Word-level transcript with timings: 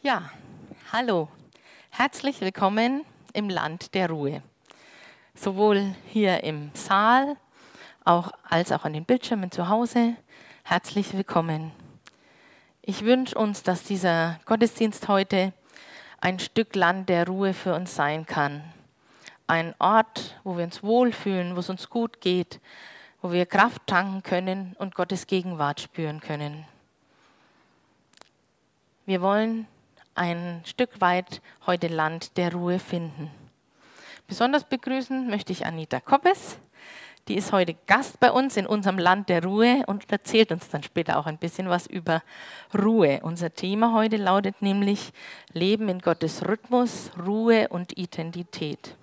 Ja, 0.00 0.30
hallo. 0.92 1.28
Herzlich 1.90 2.40
willkommen 2.40 3.04
im 3.32 3.48
Land 3.48 3.94
der 3.94 4.08
Ruhe. 4.08 4.42
Sowohl 5.34 5.92
hier 6.06 6.44
im 6.44 6.70
Saal 6.72 7.36
auch, 8.04 8.30
als 8.48 8.70
auch 8.70 8.84
an 8.84 8.92
den 8.92 9.04
Bildschirmen 9.04 9.50
zu 9.50 9.68
Hause. 9.68 10.14
Herzlich 10.62 11.14
willkommen. 11.14 11.72
Ich 12.80 13.04
wünsche 13.04 13.36
uns, 13.36 13.64
dass 13.64 13.82
dieser 13.82 14.38
Gottesdienst 14.44 15.08
heute 15.08 15.52
ein 16.20 16.38
Stück 16.38 16.76
Land 16.76 17.08
der 17.08 17.26
Ruhe 17.26 17.52
für 17.52 17.74
uns 17.74 17.96
sein 17.96 18.24
kann. 18.24 18.62
Ein 19.48 19.74
Ort, 19.80 20.40
wo 20.44 20.56
wir 20.56 20.62
uns 20.62 20.84
wohlfühlen, 20.84 21.56
wo 21.56 21.60
es 21.60 21.70
uns 21.70 21.90
gut 21.90 22.20
geht, 22.20 22.60
wo 23.20 23.32
wir 23.32 23.46
Kraft 23.46 23.84
tanken 23.88 24.22
können 24.22 24.76
und 24.78 24.94
Gottes 24.94 25.26
Gegenwart 25.26 25.80
spüren 25.80 26.20
können. 26.20 26.66
Wir 29.06 29.20
wollen 29.20 29.66
ein 30.18 30.62
Stück 30.64 31.00
weit 31.00 31.40
heute 31.66 31.86
Land 31.86 32.36
der 32.36 32.52
Ruhe 32.52 32.78
finden. 32.78 33.30
Besonders 34.26 34.64
begrüßen 34.64 35.30
möchte 35.30 35.52
ich 35.52 35.64
Anita 35.64 36.00
Koppes. 36.00 36.58
Die 37.28 37.36
ist 37.36 37.52
heute 37.52 37.74
Gast 37.86 38.18
bei 38.20 38.32
uns 38.32 38.56
in 38.56 38.66
unserem 38.66 38.98
Land 38.98 39.28
der 39.28 39.44
Ruhe 39.44 39.84
und 39.86 40.10
erzählt 40.10 40.50
uns 40.50 40.68
dann 40.70 40.82
später 40.82 41.18
auch 41.18 41.26
ein 41.26 41.38
bisschen 41.38 41.68
was 41.68 41.86
über 41.86 42.22
Ruhe. 42.76 43.20
Unser 43.22 43.54
Thema 43.54 43.94
heute 43.94 44.16
lautet 44.16 44.60
nämlich 44.60 45.12
Leben 45.52 45.88
in 45.88 46.00
Gottes 46.00 46.46
Rhythmus, 46.48 47.10
Ruhe 47.24 47.68
und 47.68 47.96
Identität. 47.96 48.96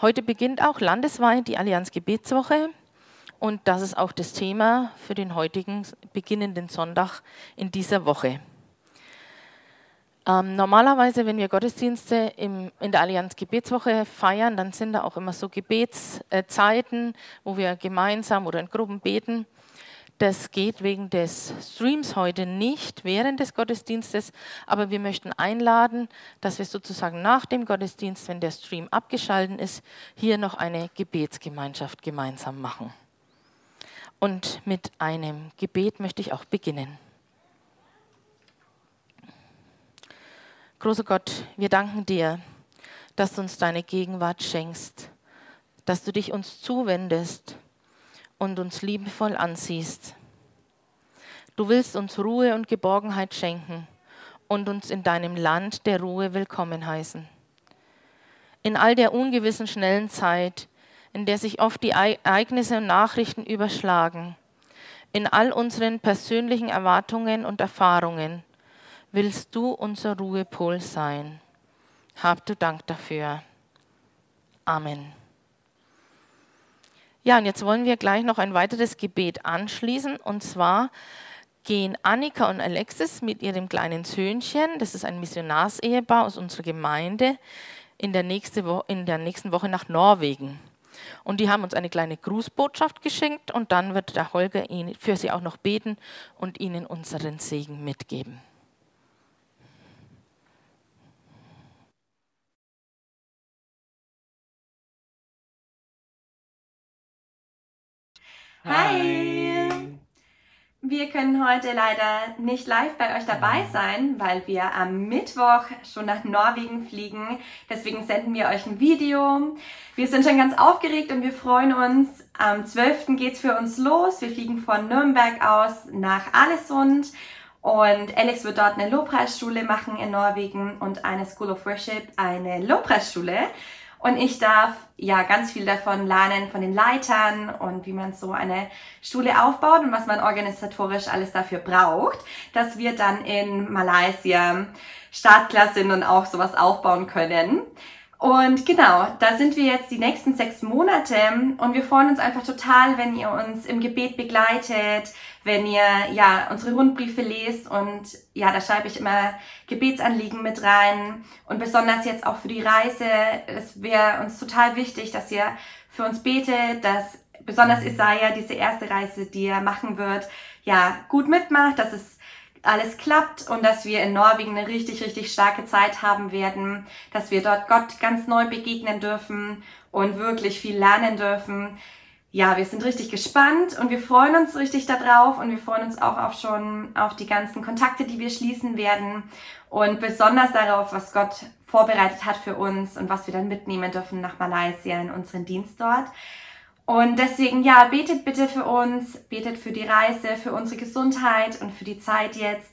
Heute 0.00 0.22
beginnt 0.22 0.62
auch 0.62 0.80
landesweit 0.80 1.48
die 1.48 1.58
Allianz 1.58 1.90
Gebetswoche 1.90 2.68
und 3.40 3.62
das 3.64 3.82
ist 3.82 3.96
auch 3.96 4.12
das 4.12 4.32
Thema 4.32 4.92
für 4.96 5.14
den 5.14 5.34
heutigen 5.34 5.84
beginnenden 6.12 6.68
Sonntag 6.68 7.22
in 7.56 7.70
dieser 7.70 8.04
Woche. 8.04 8.40
Ähm, 10.28 10.56
normalerweise, 10.56 11.24
wenn 11.24 11.36
wir 11.36 11.48
Gottesdienste 11.48 12.32
im, 12.36 12.72
in 12.80 12.90
der 12.90 13.00
Allianz 13.00 13.36
Gebetswoche 13.36 14.04
feiern, 14.04 14.56
dann 14.56 14.72
sind 14.72 14.92
da 14.92 15.04
auch 15.04 15.16
immer 15.16 15.32
so 15.32 15.48
Gebetszeiten, 15.48 17.14
wo 17.44 17.56
wir 17.56 17.76
gemeinsam 17.76 18.46
oder 18.46 18.58
in 18.58 18.68
Gruppen 18.68 18.98
beten. 18.98 19.46
Das 20.18 20.50
geht 20.50 20.82
wegen 20.82 21.10
des 21.10 21.52
Streams 21.60 22.16
heute 22.16 22.46
nicht 22.46 23.04
während 23.04 23.38
des 23.38 23.54
Gottesdienstes, 23.54 24.32
aber 24.66 24.90
wir 24.90 24.98
möchten 24.98 25.30
einladen, 25.34 26.08
dass 26.40 26.58
wir 26.58 26.64
sozusagen 26.64 27.22
nach 27.22 27.44
dem 27.44 27.66
Gottesdienst, 27.66 28.26
wenn 28.26 28.40
der 28.40 28.50
Stream 28.50 28.88
abgeschaltet 28.90 29.60
ist, 29.60 29.84
hier 30.16 30.38
noch 30.38 30.54
eine 30.54 30.90
Gebetsgemeinschaft 30.94 32.02
gemeinsam 32.02 32.60
machen. 32.60 32.92
Und 34.18 34.62
mit 34.64 34.90
einem 34.98 35.50
Gebet 35.58 36.00
möchte 36.00 36.22
ich 36.22 36.32
auch 36.32 36.46
beginnen. 36.46 37.05
Großer 40.86 41.02
Gott, 41.02 41.32
wir 41.56 41.68
danken 41.68 42.06
dir, 42.06 42.38
dass 43.16 43.32
du 43.32 43.40
uns 43.40 43.58
deine 43.58 43.82
Gegenwart 43.82 44.40
schenkst, 44.40 45.10
dass 45.84 46.04
du 46.04 46.12
dich 46.12 46.30
uns 46.30 46.60
zuwendest 46.62 47.56
und 48.38 48.60
uns 48.60 48.82
liebevoll 48.82 49.36
ansiehst. 49.36 50.14
Du 51.56 51.68
willst 51.68 51.96
uns 51.96 52.20
Ruhe 52.20 52.54
und 52.54 52.68
Geborgenheit 52.68 53.34
schenken 53.34 53.88
und 54.46 54.68
uns 54.68 54.92
in 54.92 55.02
deinem 55.02 55.34
Land 55.34 55.86
der 55.86 56.00
Ruhe 56.00 56.34
willkommen 56.34 56.86
heißen. 56.86 57.26
In 58.62 58.76
all 58.76 58.94
der 58.94 59.12
ungewissen 59.12 59.66
schnellen 59.66 60.08
Zeit, 60.08 60.68
in 61.12 61.26
der 61.26 61.38
sich 61.38 61.60
oft 61.60 61.82
die 61.82 61.90
Ereignisse 61.90 62.76
und 62.76 62.86
Nachrichten 62.86 63.42
überschlagen, 63.42 64.36
in 65.12 65.26
all 65.26 65.50
unseren 65.50 65.98
persönlichen 65.98 66.68
Erwartungen 66.68 67.44
und 67.44 67.60
Erfahrungen, 67.60 68.44
willst 69.12 69.54
du 69.54 69.70
unser 69.70 70.16
Ruhepol 70.16 70.80
sein. 70.80 71.40
Hab 72.22 72.44
du 72.46 72.56
Dank 72.56 72.86
dafür. 72.86 73.42
Amen. 74.64 75.12
Ja, 77.22 77.38
und 77.38 77.44
jetzt 77.44 77.64
wollen 77.64 77.84
wir 77.84 77.96
gleich 77.96 78.24
noch 78.24 78.38
ein 78.38 78.54
weiteres 78.54 78.96
Gebet 78.96 79.44
anschließen. 79.44 80.16
Und 80.16 80.42
zwar 80.42 80.90
gehen 81.64 81.98
Annika 82.02 82.48
und 82.48 82.60
Alexis 82.60 83.20
mit 83.20 83.42
ihrem 83.42 83.68
kleinen 83.68 84.04
Söhnchen, 84.04 84.78
das 84.78 84.94
ist 84.94 85.04
ein 85.04 85.20
Missionarsehepaar 85.20 86.24
aus 86.24 86.36
unserer 86.36 86.62
Gemeinde, 86.62 87.36
in 87.98 88.12
der, 88.12 88.22
in 88.22 89.06
der 89.06 89.18
nächsten 89.18 89.52
Woche 89.52 89.68
nach 89.68 89.88
Norwegen. 89.88 90.58
Und 91.24 91.40
die 91.40 91.50
haben 91.50 91.64
uns 91.64 91.74
eine 91.74 91.90
kleine 91.90 92.16
Grußbotschaft 92.16 93.02
geschenkt 93.02 93.50
und 93.50 93.72
dann 93.72 93.94
wird 93.94 94.16
der 94.16 94.32
Holger 94.32 94.64
für 94.98 95.16
sie 95.16 95.30
auch 95.30 95.40
noch 95.40 95.56
beten 95.56 95.96
und 96.38 96.60
ihnen 96.60 96.86
unseren 96.86 97.38
Segen 97.38 97.84
mitgeben. 97.84 98.40
Hi! 108.68 109.68
Wir 110.82 111.08
können 111.10 111.48
heute 111.48 111.68
leider 111.68 112.34
nicht 112.38 112.66
live 112.66 112.94
bei 112.98 113.16
euch 113.16 113.24
dabei 113.24 113.64
sein, 113.72 114.16
weil 114.18 114.42
wir 114.46 114.74
am 114.74 115.06
Mittwoch 115.08 115.66
schon 115.84 116.06
nach 116.06 116.24
Norwegen 116.24 116.88
fliegen. 116.88 117.38
Deswegen 117.70 118.04
senden 118.04 118.34
wir 118.34 118.48
euch 118.48 118.66
ein 118.66 118.80
Video. 118.80 119.56
Wir 119.94 120.08
sind 120.08 120.24
schon 120.24 120.38
ganz 120.38 120.58
aufgeregt 120.58 121.12
und 121.12 121.22
wir 121.22 121.32
freuen 121.32 121.74
uns. 121.74 122.08
Am 122.36 122.66
12. 122.66 123.16
geht's 123.16 123.38
für 123.38 123.56
uns 123.56 123.78
los. 123.78 124.20
Wir 124.20 124.30
fliegen 124.30 124.58
von 124.58 124.88
Nürnberg 124.88 125.46
aus 125.46 125.84
nach 125.92 126.32
Alesund. 126.32 127.12
Und 127.62 128.16
Alex 128.16 128.42
wird 128.42 128.58
dort 128.58 128.78
eine 128.78 128.90
Lobpreisschule 128.90 129.62
machen 129.62 129.96
in 129.96 130.10
Norwegen 130.10 130.78
und 130.78 131.04
eine 131.04 131.26
School 131.26 131.50
of 131.50 131.66
Worship, 131.66 132.08
eine 132.16 132.64
Lobpreisschule. 132.64 133.38
Und 133.98 134.18
ich 134.18 134.38
darf 134.38 134.74
ja 134.96 135.22
ganz 135.22 135.52
viel 135.52 135.64
davon 135.64 136.06
lernen 136.06 136.48
von 136.50 136.60
den 136.60 136.74
Leitern 136.74 137.50
und 137.50 137.86
wie 137.86 137.92
man 137.92 138.12
so 138.12 138.32
eine 138.32 138.68
Schule 139.02 139.42
aufbaut 139.42 139.80
und 139.80 139.92
was 139.92 140.06
man 140.06 140.20
organisatorisch 140.20 141.08
alles 141.08 141.32
dafür 141.32 141.58
braucht, 141.58 142.18
dass 142.52 142.78
wir 142.78 142.94
dann 142.94 143.24
in 143.24 143.72
Malaysia 143.72 144.66
startklar 145.10 145.72
sind 145.72 145.90
und 145.90 146.02
auch 146.02 146.26
sowas 146.26 146.54
aufbauen 146.54 147.06
können. 147.06 147.62
Und 148.18 148.64
genau, 148.64 149.08
da 149.18 149.36
sind 149.36 149.56
wir 149.56 149.64
jetzt 149.64 149.90
die 149.90 149.98
nächsten 149.98 150.34
sechs 150.34 150.62
Monate. 150.62 151.16
Und 151.58 151.74
wir 151.74 151.82
freuen 151.82 152.08
uns 152.08 152.18
einfach 152.18 152.44
total, 152.44 152.96
wenn 152.96 153.14
ihr 153.14 153.30
uns 153.30 153.66
im 153.66 153.80
Gebet 153.80 154.16
begleitet, 154.16 155.12
wenn 155.44 155.66
ihr 155.66 155.82
ja 156.12 156.48
unsere 156.50 156.74
Rundbriefe 156.74 157.20
lest. 157.20 157.70
Und 157.70 158.02
ja, 158.32 158.52
da 158.52 158.60
schreibe 158.60 158.88
ich 158.88 158.98
immer 158.98 159.34
Gebetsanliegen 159.66 160.42
mit 160.42 160.62
rein. 160.62 161.24
Und 161.46 161.58
besonders 161.58 162.06
jetzt 162.06 162.26
auch 162.26 162.36
für 162.38 162.48
die 162.48 162.62
Reise, 162.62 163.04
es 163.48 163.82
wäre 163.82 164.22
uns 164.24 164.38
total 164.38 164.76
wichtig, 164.76 165.10
dass 165.10 165.30
ihr 165.30 165.44
für 165.90 166.04
uns 166.04 166.22
betet, 166.22 166.84
dass 166.84 167.18
besonders 167.44 167.84
Isaiah 167.84 168.30
diese 168.34 168.54
erste 168.54 168.90
Reise, 168.90 169.26
die 169.26 169.46
er 169.46 169.60
machen 169.60 169.98
wird, 169.98 170.28
ja, 170.64 170.96
gut 171.08 171.28
mitmacht, 171.28 171.78
dass 171.78 171.92
es 171.92 172.15
alles 172.66 172.96
klappt 172.96 173.48
und 173.48 173.64
dass 173.64 173.84
wir 173.84 174.02
in 174.02 174.12
Norwegen 174.12 174.56
eine 174.56 174.66
richtig, 174.66 175.02
richtig 175.02 175.32
starke 175.32 175.64
Zeit 175.66 176.02
haben 176.02 176.32
werden, 176.32 176.86
dass 177.12 177.30
wir 177.30 177.42
dort 177.42 177.68
Gott 177.68 177.98
ganz 178.00 178.26
neu 178.26 178.46
begegnen 178.46 179.00
dürfen 179.00 179.62
und 179.90 180.18
wirklich 180.18 180.60
viel 180.60 180.78
lernen 180.78 181.16
dürfen. 181.16 181.78
Ja, 182.32 182.56
wir 182.56 182.66
sind 182.66 182.84
richtig 182.84 183.10
gespannt 183.10 183.78
und 183.78 183.88
wir 183.88 184.00
freuen 184.00 184.36
uns 184.36 184.56
richtig 184.56 184.86
darauf 184.86 185.38
und 185.38 185.50
wir 185.50 185.58
freuen 185.58 185.86
uns 185.86 186.00
auch 186.02 186.18
auf 186.18 186.34
schon 186.34 186.94
auf 186.94 187.16
die 187.16 187.26
ganzen 187.26 187.64
Kontakte, 187.64 188.04
die 188.04 188.18
wir 188.18 188.30
schließen 188.30 188.76
werden 188.76 189.22
und 189.70 190.00
besonders 190.00 190.52
darauf, 190.52 190.92
was 190.92 191.12
Gott 191.12 191.46
vorbereitet 191.66 192.24
hat 192.24 192.36
für 192.36 192.56
uns 192.56 192.96
und 192.96 193.08
was 193.08 193.26
wir 193.26 193.32
dann 193.32 193.48
mitnehmen 193.48 193.90
dürfen 193.90 194.20
nach 194.20 194.38
Malaysia 194.38 195.00
in 195.00 195.10
unseren 195.10 195.44
Dienst 195.44 195.80
dort. 195.80 196.08
Und 196.86 197.18
deswegen, 197.18 197.64
ja, 197.64 197.88
betet 197.90 198.24
bitte 198.24 198.46
für 198.46 198.64
uns, 198.64 199.16
betet 199.28 199.58
für 199.58 199.72
die 199.72 199.84
Reise, 199.84 200.36
für 200.40 200.52
unsere 200.52 200.80
Gesundheit 200.80 201.60
und 201.60 201.72
für 201.72 201.84
die 201.84 201.98
Zeit 201.98 202.36
jetzt. 202.36 202.70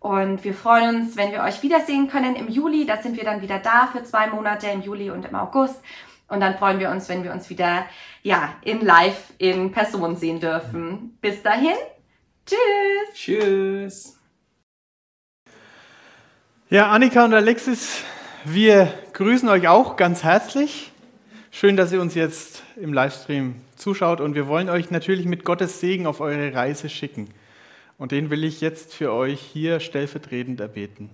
Und 0.00 0.44
wir 0.44 0.52
freuen 0.52 0.96
uns, 0.96 1.16
wenn 1.16 1.32
wir 1.32 1.42
euch 1.42 1.62
wiedersehen 1.62 2.08
können 2.08 2.36
im 2.36 2.48
Juli. 2.48 2.84
Da 2.84 2.98
sind 2.98 3.16
wir 3.16 3.24
dann 3.24 3.40
wieder 3.40 3.58
da 3.58 3.88
für 3.90 4.04
zwei 4.04 4.26
Monate 4.26 4.66
im 4.66 4.82
Juli 4.82 5.10
und 5.10 5.24
im 5.24 5.34
August. 5.34 5.80
Und 6.28 6.40
dann 6.40 6.58
freuen 6.58 6.78
wir 6.78 6.90
uns, 6.90 7.08
wenn 7.08 7.24
wir 7.24 7.32
uns 7.32 7.48
wieder, 7.48 7.86
ja, 8.22 8.54
in 8.62 8.82
live, 8.82 9.32
in 9.38 9.72
Person 9.72 10.16
sehen 10.16 10.40
dürfen. 10.40 11.16
Bis 11.22 11.42
dahin. 11.42 11.76
Tschüss. 12.44 13.14
Tschüss. 13.14 14.20
Ja, 16.68 16.90
Annika 16.90 17.24
und 17.24 17.32
Alexis, 17.32 18.02
wir 18.44 18.92
grüßen 19.14 19.48
euch 19.48 19.68
auch 19.68 19.96
ganz 19.96 20.22
herzlich. 20.22 20.93
Schön, 21.56 21.76
dass 21.76 21.92
ihr 21.92 22.00
uns 22.00 22.16
jetzt 22.16 22.64
im 22.74 22.92
Livestream 22.92 23.54
zuschaut 23.76 24.20
und 24.20 24.34
wir 24.34 24.48
wollen 24.48 24.68
euch 24.68 24.90
natürlich 24.90 25.24
mit 25.24 25.44
Gottes 25.44 25.78
Segen 25.78 26.08
auf 26.08 26.20
eure 26.20 26.52
Reise 26.52 26.88
schicken. 26.88 27.28
Und 27.96 28.10
den 28.10 28.28
will 28.28 28.42
ich 28.42 28.60
jetzt 28.60 28.92
für 28.92 29.12
euch 29.12 29.38
hier 29.40 29.78
stellvertretend 29.78 30.58
erbeten. 30.58 31.10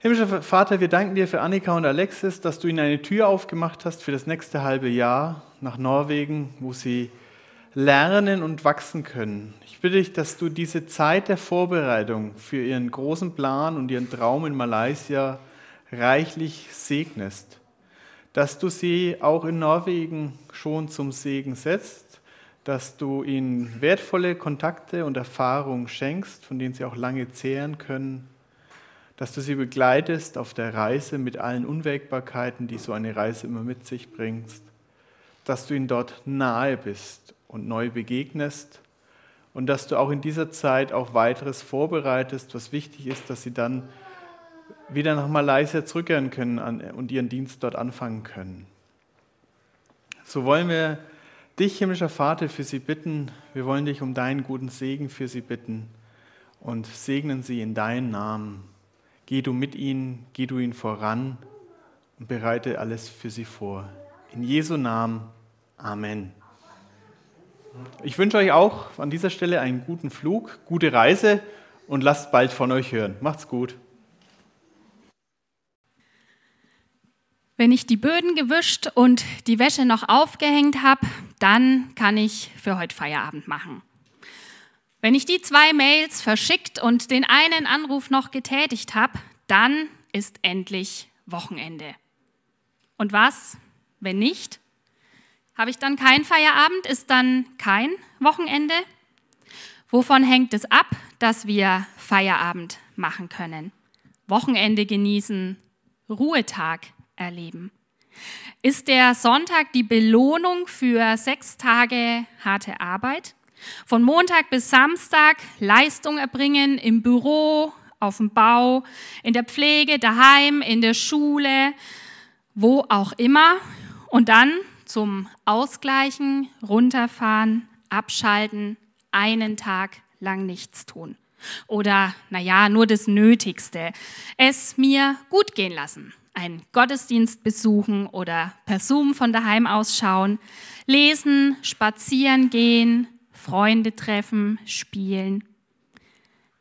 Himmlischer 0.00 0.42
Vater, 0.42 0.80
wir 0.80 0.88
danken 0.88 1.14
dir 1.14 1.26
für 1.26 1.40
Annika 1.40 1.74
und 1.74 1.86
Alexis, 1.86 2.42
dass 2.42 2.58
du 2.58 2.68
ihnen 2.68 2.80
eine 2.80 3.00
Tür 3.00 3.28
aufgemacht 3.28 3.86
hast 3.86 4.02
für 4.02 4.12
das 4.12 4.26
nächste 4.26 4.62
halbe 4.62 4.90
Jahr 4.90 5.44
nach 5.62 5.78
Norwegen, 5.78 6.52
wo 6.60 6.74
sie 6.74 7.10
lernen 7.72 8.42
und 8.42 8.66
wachsen 8.66 9.02
können. 9.02 9.54
Ich 9.64 9.80
bitte 9.80 9.96
dich, 9.96 10.12
dass 10.12 10.36
du 10.36 10.50
diese 10.50 10.84
Zeit 10.84 11.28
der 11.28 11.38
Vorbereitung 11.38 12.34
für 12.36 12.62
ihren 12.62 12.90
großen 12.90 13.34
Plan 13.34 13.78
und 13.78 13.90
ihren 13.90 14.10
Traum 14.10 14.44
in 14.44 14.54
Malaysia 14.54 15.38
reichlich 15.90 16.68
segnest. 16.70 17.57
Dass 18.38 18.56
du 18.60 18.68
sie 18.68 19.16
auch 19.20 19.44
in 19.44 19.58
Norwegen 19.58 20.38
schon 20.52 20.86
zum 20.86 21.10
Segen 21.10 21.56
setzt, 21.56 22.20
dass 22.62 22.96
du 22.96 23.24
ihnen 23.24 23.80
wertvolle 23.80 24.36
Kontakte 24.36 25.06
und 25.06 25.16
Erfahrungen 25.16 25.88
schenkst, 25.88 26.44
von 26.44 26.60
denen 26.60 26.72
sie 26.72 26.84
auch 26.84 26.94
lange 26.94 27.32
zehren 27.32 27.78
können, 27.78 28.28
dass 29.16 29.32
du 29.32 29.40
sie 29.40 29.56
begleitest 29.56 30.38
auf 30.38 30.54
der 30.54 30.72
Reise 30.72 31.18
mit 31.18 31.36
allen 31.36 31.66
Unwägbarkeiten, 31.66 32.68
die 32.68 32.78
so 32.78 32.92
eine 32.92 33.16
Reise 33.16 33.48
immer 33.48 33.64
mit 33.64 33.88
sich 33.88 34.12
bringt, 34.12 34.52
dass 35.44 35.66
du 35.66 35.74
ihnen 35.74 35.88
dort 35.88 36.22
nahe 36.24 36.76
bist 36.76 37.34
und 37.48 37.66
neu 37.66 37.90
begegnest 37.90 38.82
und 39.52 39.66
dass 39.66 39.88
du 39.88 39.96
auch 39.96 40.10
in 40.10 40.20
dieser 40.20 40.52
Zeit 40.52 40.92
auch 40.92 41.12
weiteres 41.12 41.60
vorbereitest, 41.60 42.54
was 42.54 42.70
wichtig 42.70 43.08
ist, 43.08 43.30
dass 43.30 43.42
sie 43.42 43.52
dann 43.52 43.88
wieder 44.88 45.14
nach 45.14 45.28
Malaysia 45.28 45.84
zurückkehren 45.84 46.30
können 46.30 46.58
und 46.58 47.12
ihren 47.12 47.28
Dienst 47.28 47.62
dort 47.62 47.76
anfangen 47.76 48.22
können. 48.22 48.66
So 50.24 50.44
wollen 50.44 50.68
wir 50.68 50.98
dich, 51.58 51.78
himmlischer 51.78 52.08
Vater, 52.08 52.48
für 52.48 52.64
sie 52.64 52.78
bitten. 52.78 53.30
Wir 53.54 53.66
wollen 53.66 53.86
dich 53.86 54.02
um 54.02 54.14
deinen 54.14 54.44
guten 54.44 54.68
Segen 54.68 55.08
für 55.08 55.28
sie 55.28 55.40
bitten 55.40 55.88
und 56.60 56.86
segnen 56.86 57.42
sie 57.42 57.60
in 57.60 57.74
deinen 57.74 58.10
Namen. 58.10 58.64
Geh 59.26 59.42
du 59.42 59.52
mit 59.52 59.74
ihnen, 59.74 60.26
geh 60.32 60.46
du 60.46 60.58
ihnen 60.58 60.72
voran 60.72 61.36
und 62.18 62.28
bereite 62.28 62.78
alles 62.78 63.08
für 63.08 63.30
sie 63.30 63.44
vor. 63.44 63.88
In 64.32 64.42
Jesu 64.42 64.76
Namen. 64.76 65.22
Amen. 65.76 66.32
Ich 68.02 68.18
wünsche 68.18 68.38
euch 68.38 68.52
auch 68.52 68.98
an 68.98 69.10
dieser 69.10 69.30
Stelle 69.30 69.60
einen 69.60 69.84
guten 69.84 70.10
Flug, 70.10 70.58
gute 70.64 70.92
Reise 70.92 71.40
und 71.86 72.02
lasst 72.02 72.32
bald 72.32 72.52
von 72.52 72.72
euch 72.72 72.92
hören. 72.92 73.16
Macht's 73.20 73.48
gut. 73.48 73.76
Wenn 77.58 77.72
ich 77.72 77.86
die 77.86 77.96
Böden 77.96 78.36
gewischt 78.36 78.86
und 78.94 79.24
die 79.48 79.58
Wäsche 79.58 79.84
noch 79.84 80.08
aufgehängt 80.08 80.80
habe, 80.84 81.04
dann 81.40 81.92
kann 81.96 82.16
ich 82.16 82.52
für 82.56 82.78
heute 82.78 82.94
Feierabend 82.94 83.48
machen. 83.48 83.82
Wenn 85.00 85.16
ich 85.16 85.26
die 85.26 85.42
zwei 85.42 85.72
Mails 85.72 86.22
verschickt 86.22 86.80
und 86.80 87.10
den 87.10 87.24
einen 87.24 87.66
Anruf 87.66 88.10
noch 88.10 88.30
getätigt 88.30 88.94
habe, 88.94 89.18
dann 89.48 89.88
ist 90.12 90.38
endlich 90.42 91.08
Wochenende. 91.26 91.96
Und 92.96 93.12
was, 93.12 93.56
wenn 93.98 94.20
nicht? 94.20 94.60
Habe 95.56 95.70
ich 95.70 95.78
dann 95.78 95.96
keinen 95.96 96.24
Feierabend? 96.24 96.86
Ist 96.86 97.10
dann 97.10 97.44
kein 97.58 97.90
Wochenende? 98.20 98.74
Wovon 99.90 100.22
hängt 100.22 100.54
es 100.54 100.64
ab, 100.70 100.86
dass 101.18 101.48
wir 101.48 101.88
Feierabend 101.96 102.78
machen 102.94 103.28
können? 103.28 103.72
Wochenende 104.28 104.86
genießen, 104.86 105.56
Ruhetag 106.08 106.92
erleben. 107.18 107.70
Ist 108.62 108.88
der 108.88 109.14
Sonntag 109.14 109.72
die 109.72 109.82
Belohnung 109.82 110.66
für 110.66 111.16
sechs 111.16 111.56
Tage 111.56 112.24
harte 112.44 112.80
Arbeit? 112.80 113.34
Von 113.86 114.02
Montag 114.02 114.50
bis 114.50 114.70
Samstag 114.70 115.36
Leistung 115.60 116.18
erbringen 116.18 116.78
im 116.78 117.02
Büro, 117.02 117.72
auf 118.00 118.18
dem 118.18 118.30
Bau, 118.30 118.84
in 119.22 119.32
der 119.32 119.44
Pflege, 119.44 119.98
daheim, 119.98 120.62
in 120.62 120.80
der 120.80 120.94
Schule, 120.94 121.72
wo 122.54 122.84
auch 122.88 123.12
immer. 123.12 123.56
Und 124.08 124.28
dann 124.28 124.52
zum 124.84 125.28
Ausgleichen, 125.44 126.48
runterfahren, 126.66 127.68
abschalten, 127.90 128.76
einen 129.10 129.56
Tag 129.56 129.98
lang 130.20 130.46
nichts 130.46 130.86
tun. 130.86 131.16
Oder, 131.66 132.14
naja, 132.30 132.68
nur 132.68 132.86
das 132.86 133.06
Nötigste. 133.06 133.92
Es 134.36 134.76
mir 134.76 135.16
gut 135.30 135.54
gehen 135.54 135.72
lassen. 135.72 136.12
Einen 136.38 136.62
Gottesdienst 136.70 137.42
besuchen 137.42 138.06
oder 138.06 138.54
per 138.64 138.78
Zoom 138.78 139.12
von 139.12 139.32
daheim 139.32 139.66
ausschauen. 139.66 140.38
Lesen, 140.86 141.56
spazieren 141.62 142.48
gehen, 142.48 143.08
Freunde 143.32 143.96
treffen, 143.96 144.60
spielen. 144.64 145.42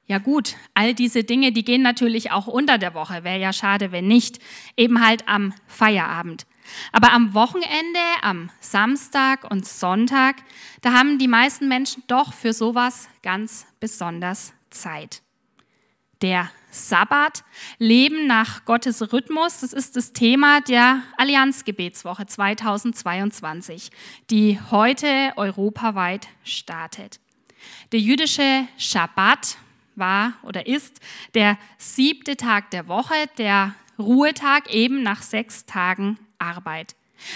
Ja 0.07 0.17
gut, 0.17 0.55
all 0.73 0.95
diese 0.95 1.23
Dinge, 1.23 1.51
die 1.51 1.63
gehen 1.63 1.83
natürlich 1.83 2.31
auch 2.31 2.47
unter 2.47 2.79
der 2.79 2.95
Woche. 2.95 3.23
Wäre 3.23 3.39
ja 3.39 3.53
schade, 3.53 3.91
wenn 3.91 4.07
nicht. 4.07 4.39
Eben 4.77 5.05
halt 5.05 5.27
am 5.27 5.53
Feierabend. 5.67 6.47
Aber 6.91 7.13
am 7.13 7.35
Wochenende, 7.35 7.99
am 8.23 8.49
Samstag 8.59 9.43
und 9.51 9.67
Sonntag, 9.67 10.37
da 10.81 10.93
haben 10.93 11.19
die 11.19 11.27
meisten 11.27 11.67
Menschen 11.67 12.01
doch 12.07 12.33
für 12.33 12.51
sowas 12.51 13.09
ganz 13.21 13.67
besonders 13.79 14.53
Zeit. 14.71 15.21
Der 16.23 16.49
Sabbat, 16.77 17.43
Leben 17.79 18.27
nach 18.27 18.65
Gottes 18.65 19.11
Rhythmus, 19.11 19.61
das 19.61 19.73
ist 19.73 19.95
das 19.95 20.13
Thema 20.13 20.61
der 20.61 21.01
Allianzgebetswoche 21.17 22.25
2022, 22.25 23.89
die 24.29 24.59
heute 24.71 25.33
europaweit 25.35 26.27
startet. 26.43 27.19
Der 27.91 27.99
jüdische 27.99 28.67
Schabbat 28.77 29.57
war 29.95 30.33
oder 30.43 30.67
ist 30.67 30.99
der 31.33 31.57
siebte 31.77 32.37
Tag 32.37 32.71
der 32.71 32.87
Woche, 32.87 33.15
der 33.37 33.73
Ruhetag 33.97 34.71
eben 34.71 35.01
nach 35.01 35.21
sechs 35.21 35.65
Tagen 35.65 36.19
Arbeit. 36.37 36.95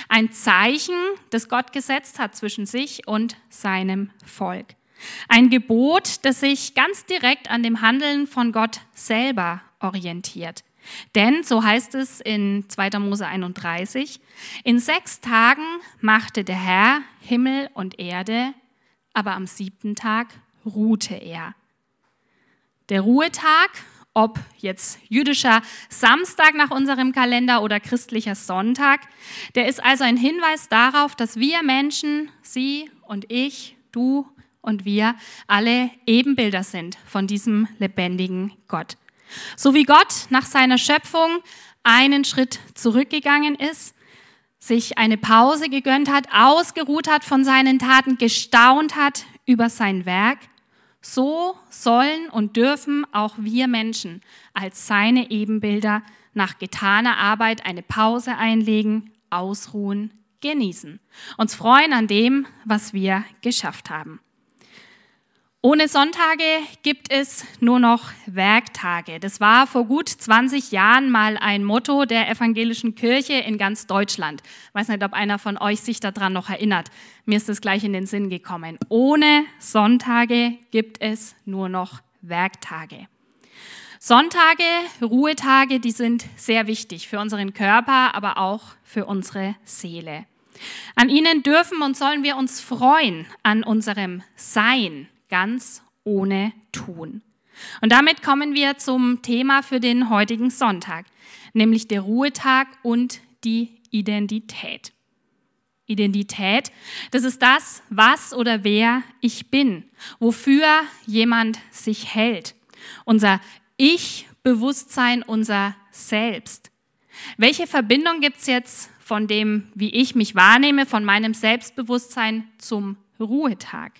Ein 0.10 0.32
Zeichen, 0.32 0.96
das 1.32 1.50
Gott 1.50 1.74
gesetzt 1.74 2.20
hat 2.20 2.36
zwischen 2.36 2.66
sich 2.66 3.08
und 3.08 3.36
seinem 3.50 4.12
Volk. 4.24 4.76
Ein 5.28 5.50
Gebot, 5.50 6.24
das 6.24 6.40
sich 6.40 6.74
ganz 6.74 7.06
direkt 7.06 7.50
an 7.50 7.64
dem 7.64 7.82
Handeln 7.82 8.28
von 8.28 8.52
Gott 8.52 8.82
selber 8.94 9.62
orientiert. 9.80 10.64
Denn, 11.16 11.44
so 11.44 11.64
heißt 11.64 11.96
es 11.96 12.22
in 12.22 12.66
2. 12.68 13.00
Mose 13.00 13.28
31, 13.28 14.20
in 14.64 14.80
sechs 14.80 15.22
Tagen 15.22 15.64
machte 16.00 16.44
der 16.44 16.56
Herr 16.56 17.02
Himmel 17.22 17.70
und 17.74 18.00
Erde, 18.00 18.54
aber 19.14 19.34
am 19.34 19.46
siebten 19.46 19.96
Tag 19.96 20.28
ruhte 20.66 21.16
er. 21.16 21.56
Der 22.90 23.02
Ruhetag 23.02 23.70
ob 24.14 24.40
jetzt 24.58 25.00
jüdischer 25.08 25.62
Samstag 25.90 26.54
nach 26.56 26.72
unserem 26.72 27.14
Kalender 27.14 27.62
oder 27.62 27.80
christlicher 27.80 28.36
Sonntag. 28.36 29.02
Der 29.56 29.68
ist 29.68 29.84
also 29.84 30.04
ein 30.04 30.18
Hinweis 30.18 30.68
darauf, 30.68 31.16
dass 31.16 31.38
wir 31.38 31.64
Menschen, 31.64 32.30
Sie 32.42 32.90
und 33.08 33.32
ich, 33.32 33.78
du 33.92 34.28
und 34.62 34.86
wir, 34.86 35.16
alle 35.48 35.90
Ebenbilder 36.06 36.64
sind 36.64 36.98
von 37.06 37.28
diesem 37.28 37.68
lebendigen 37.80 38.54
Gott. 38.68 38.98
So 39.56 39.74
wie 39.74 39.84
Gott 39.84 40.28
nach 40.30 40.46
seiner 40.46 40.78
Schöpfung 40.78 41.40
einen 41.84 42.26
Schritt 42.26 42.60
zurückgegangen 42.76 43.56
ist, 43.56 43.96
sich 44.60 44.98
eine 44.98 45.18
Pause 45.18 45.70
gegönnt 45.70 46.12
hat, 46.12 46.28
ausgeruht 46.32 47.10
hat 47.10 47.24
von 47.24 47.44
seinen 47.44 47.80
Taten, 47.80 48.18
gestaunt 48.18 48.96
hat 48.96 49.26
über 49.46 49.70
sein 49.70 50.06
Werk, 50.06 50.38
so 51.02 51.58
sollen 51.70 52.30
und 52.30 52.58
dürfen 52.58 53.06
auch 53.12 53.34
wir 53.38 53.68
Menschen 53.68 54.22
als 54.54 54.86
seine 54.86 55.32
Ebenbilder 55.32 56.04
nach 56.34 56.60
getaner 56.60 57.18
Arbeit 57.18 57.66
eine 57.66 57.82
Pause 57.82 58.38
einlegen, 58.38 59.12
ausruhen, 59.32 60.14
genießen, 60.42 61.00
uns 61.38 61.56
freuen 61.56 61.94
an 61.94 62.08
dem, 62.08 62.46
was 62.66 62.94
wir 62.94 63.24
geschafft 63.42 63.90
haben. 63.90 64.20
Ohne 65.64 65.88
Sonntage 65.88 66.64
gibt 66.82 67.12
es 67.12 67.46
nur 67.60 67.78
noch 67.78 68.10
Werktage. 68.26 69.20
Das 69.20 69.40
war 69.40 69.68
vor 69.68 69.86
gut 69.86 70.10
20 70.10 70.72
Jahren 70.72 71.12
mal 71.12 71.38
ein 71.38 71.64
Motto 71.64 72.06
der 72.06 72.28
evangelischen 72.32 72.96
Kirche 72.96 73.34
in 73.34 73.60
ganz 73.60 73.86
Deutschland. 73.86 74.42
Ich 74.44 74.74
weiß 74.74 74.88
nicht, 74.88 75.04
ob 75.04 75.14
einer 75.14 75.38
von 75.38 75.60
euch 75.60 75.82
sich 75.82 76.00
daran 76.00 76.34
noch 76.34 76.50
erinnert. 76.50 76.90
Mir 77.26 77.38
ist 77.38 77.48
das 77.48 77.62
gleich 77.62 77.84
in 77.84 77.94
den 77.94 78.08
Sinn 78.08 78.32
gekommen. 78.32 78.80
Ohne 78.90 79.46
Sonntage 79.60 80.58
gibt 80.72 81.00
es 81.00 81.36
nur 81.46 81.70
noch 81.70 82.02
Werktage. 82.24 83.08
Sonntage, 84.00 84.64
Ruhetage, 85.00 85.80
die 85.80 85.92
sind 85.92 86.26
sehr 86.38 86.66
wichtig 86.66 87.08
für 87.08 87.20
unseren 87.20 87.54
Körper, 87.54 88.16
aber 88.16 88.40
auch 88.40 88.64
für 88.84 89.06
unsere 89.06 89.56
Seele. 89.64 90.26
An 90.96 91.10
ihnen 91.10 91.44
dürfen 91.44 91.84
und 91.84 91.96
sollen 91.96 92.24
wir 92.24 92.36
uns 92.36 92.62
freuen, 92.62 93.28
an 93.44 93.64
unserem 93.64 94.24
Sein, 94.36 95.08
ganz 95.32 95.82
ohne 96.04 96.54
Tun. 96.72 97.24
Und 97.82 97.92
damit 97.92 98.22
kommen 98.22 98.54
wir 98.54 98.78
zum 98.78 99.22
Thema 99.24 99.64
für 99.64 99.80
den 99.80 100.10
heutigen 100.10 100.52
Sonntag, 100.52 101.06
nämlich 101.54 101.88
der 101.88 102.02
Ruhetag 102.02 102.68
und 102.84 103.22
die 103.44 103.82
Identität. 103.90 104.94
Identität, 105.88 106.72
das 107.12 107.24
ist 107.24 107.42
das, 107.42 107.82
was 107.90 108.34
oder 108.34 108.64
wer 108.64 109.04
ich 109.20 109.52
bin, 109.52 109.84
wofür 110.20 110.66
jemand 111.06 111.60
sich 111.72 112.14
hält. 112.14 112.56
Unser 113.04 113.42
Ich-Bewusstsein, 113.78 115.24
unser 115.24 115.76
Selbst. 115.92 116.72
Welche 117.38 117.68
Verbindung 117.68 118.22
gibt 118.22 118.38
es 118.38 118.48
jetzt 118.48 118.90
von 119.00 119.28
dem, 119.28 119.68
wie 119.76 119.90
ich 119.90 120.16
mich 120.16 120.36
wahrnehme, 120.36 120.86
von 120.86 121.04
meinem 121.04 121.34
Selbstbewusstsein 121.34 122.48
zum 122.58 122.96
Ruhetag. 123.20 123.92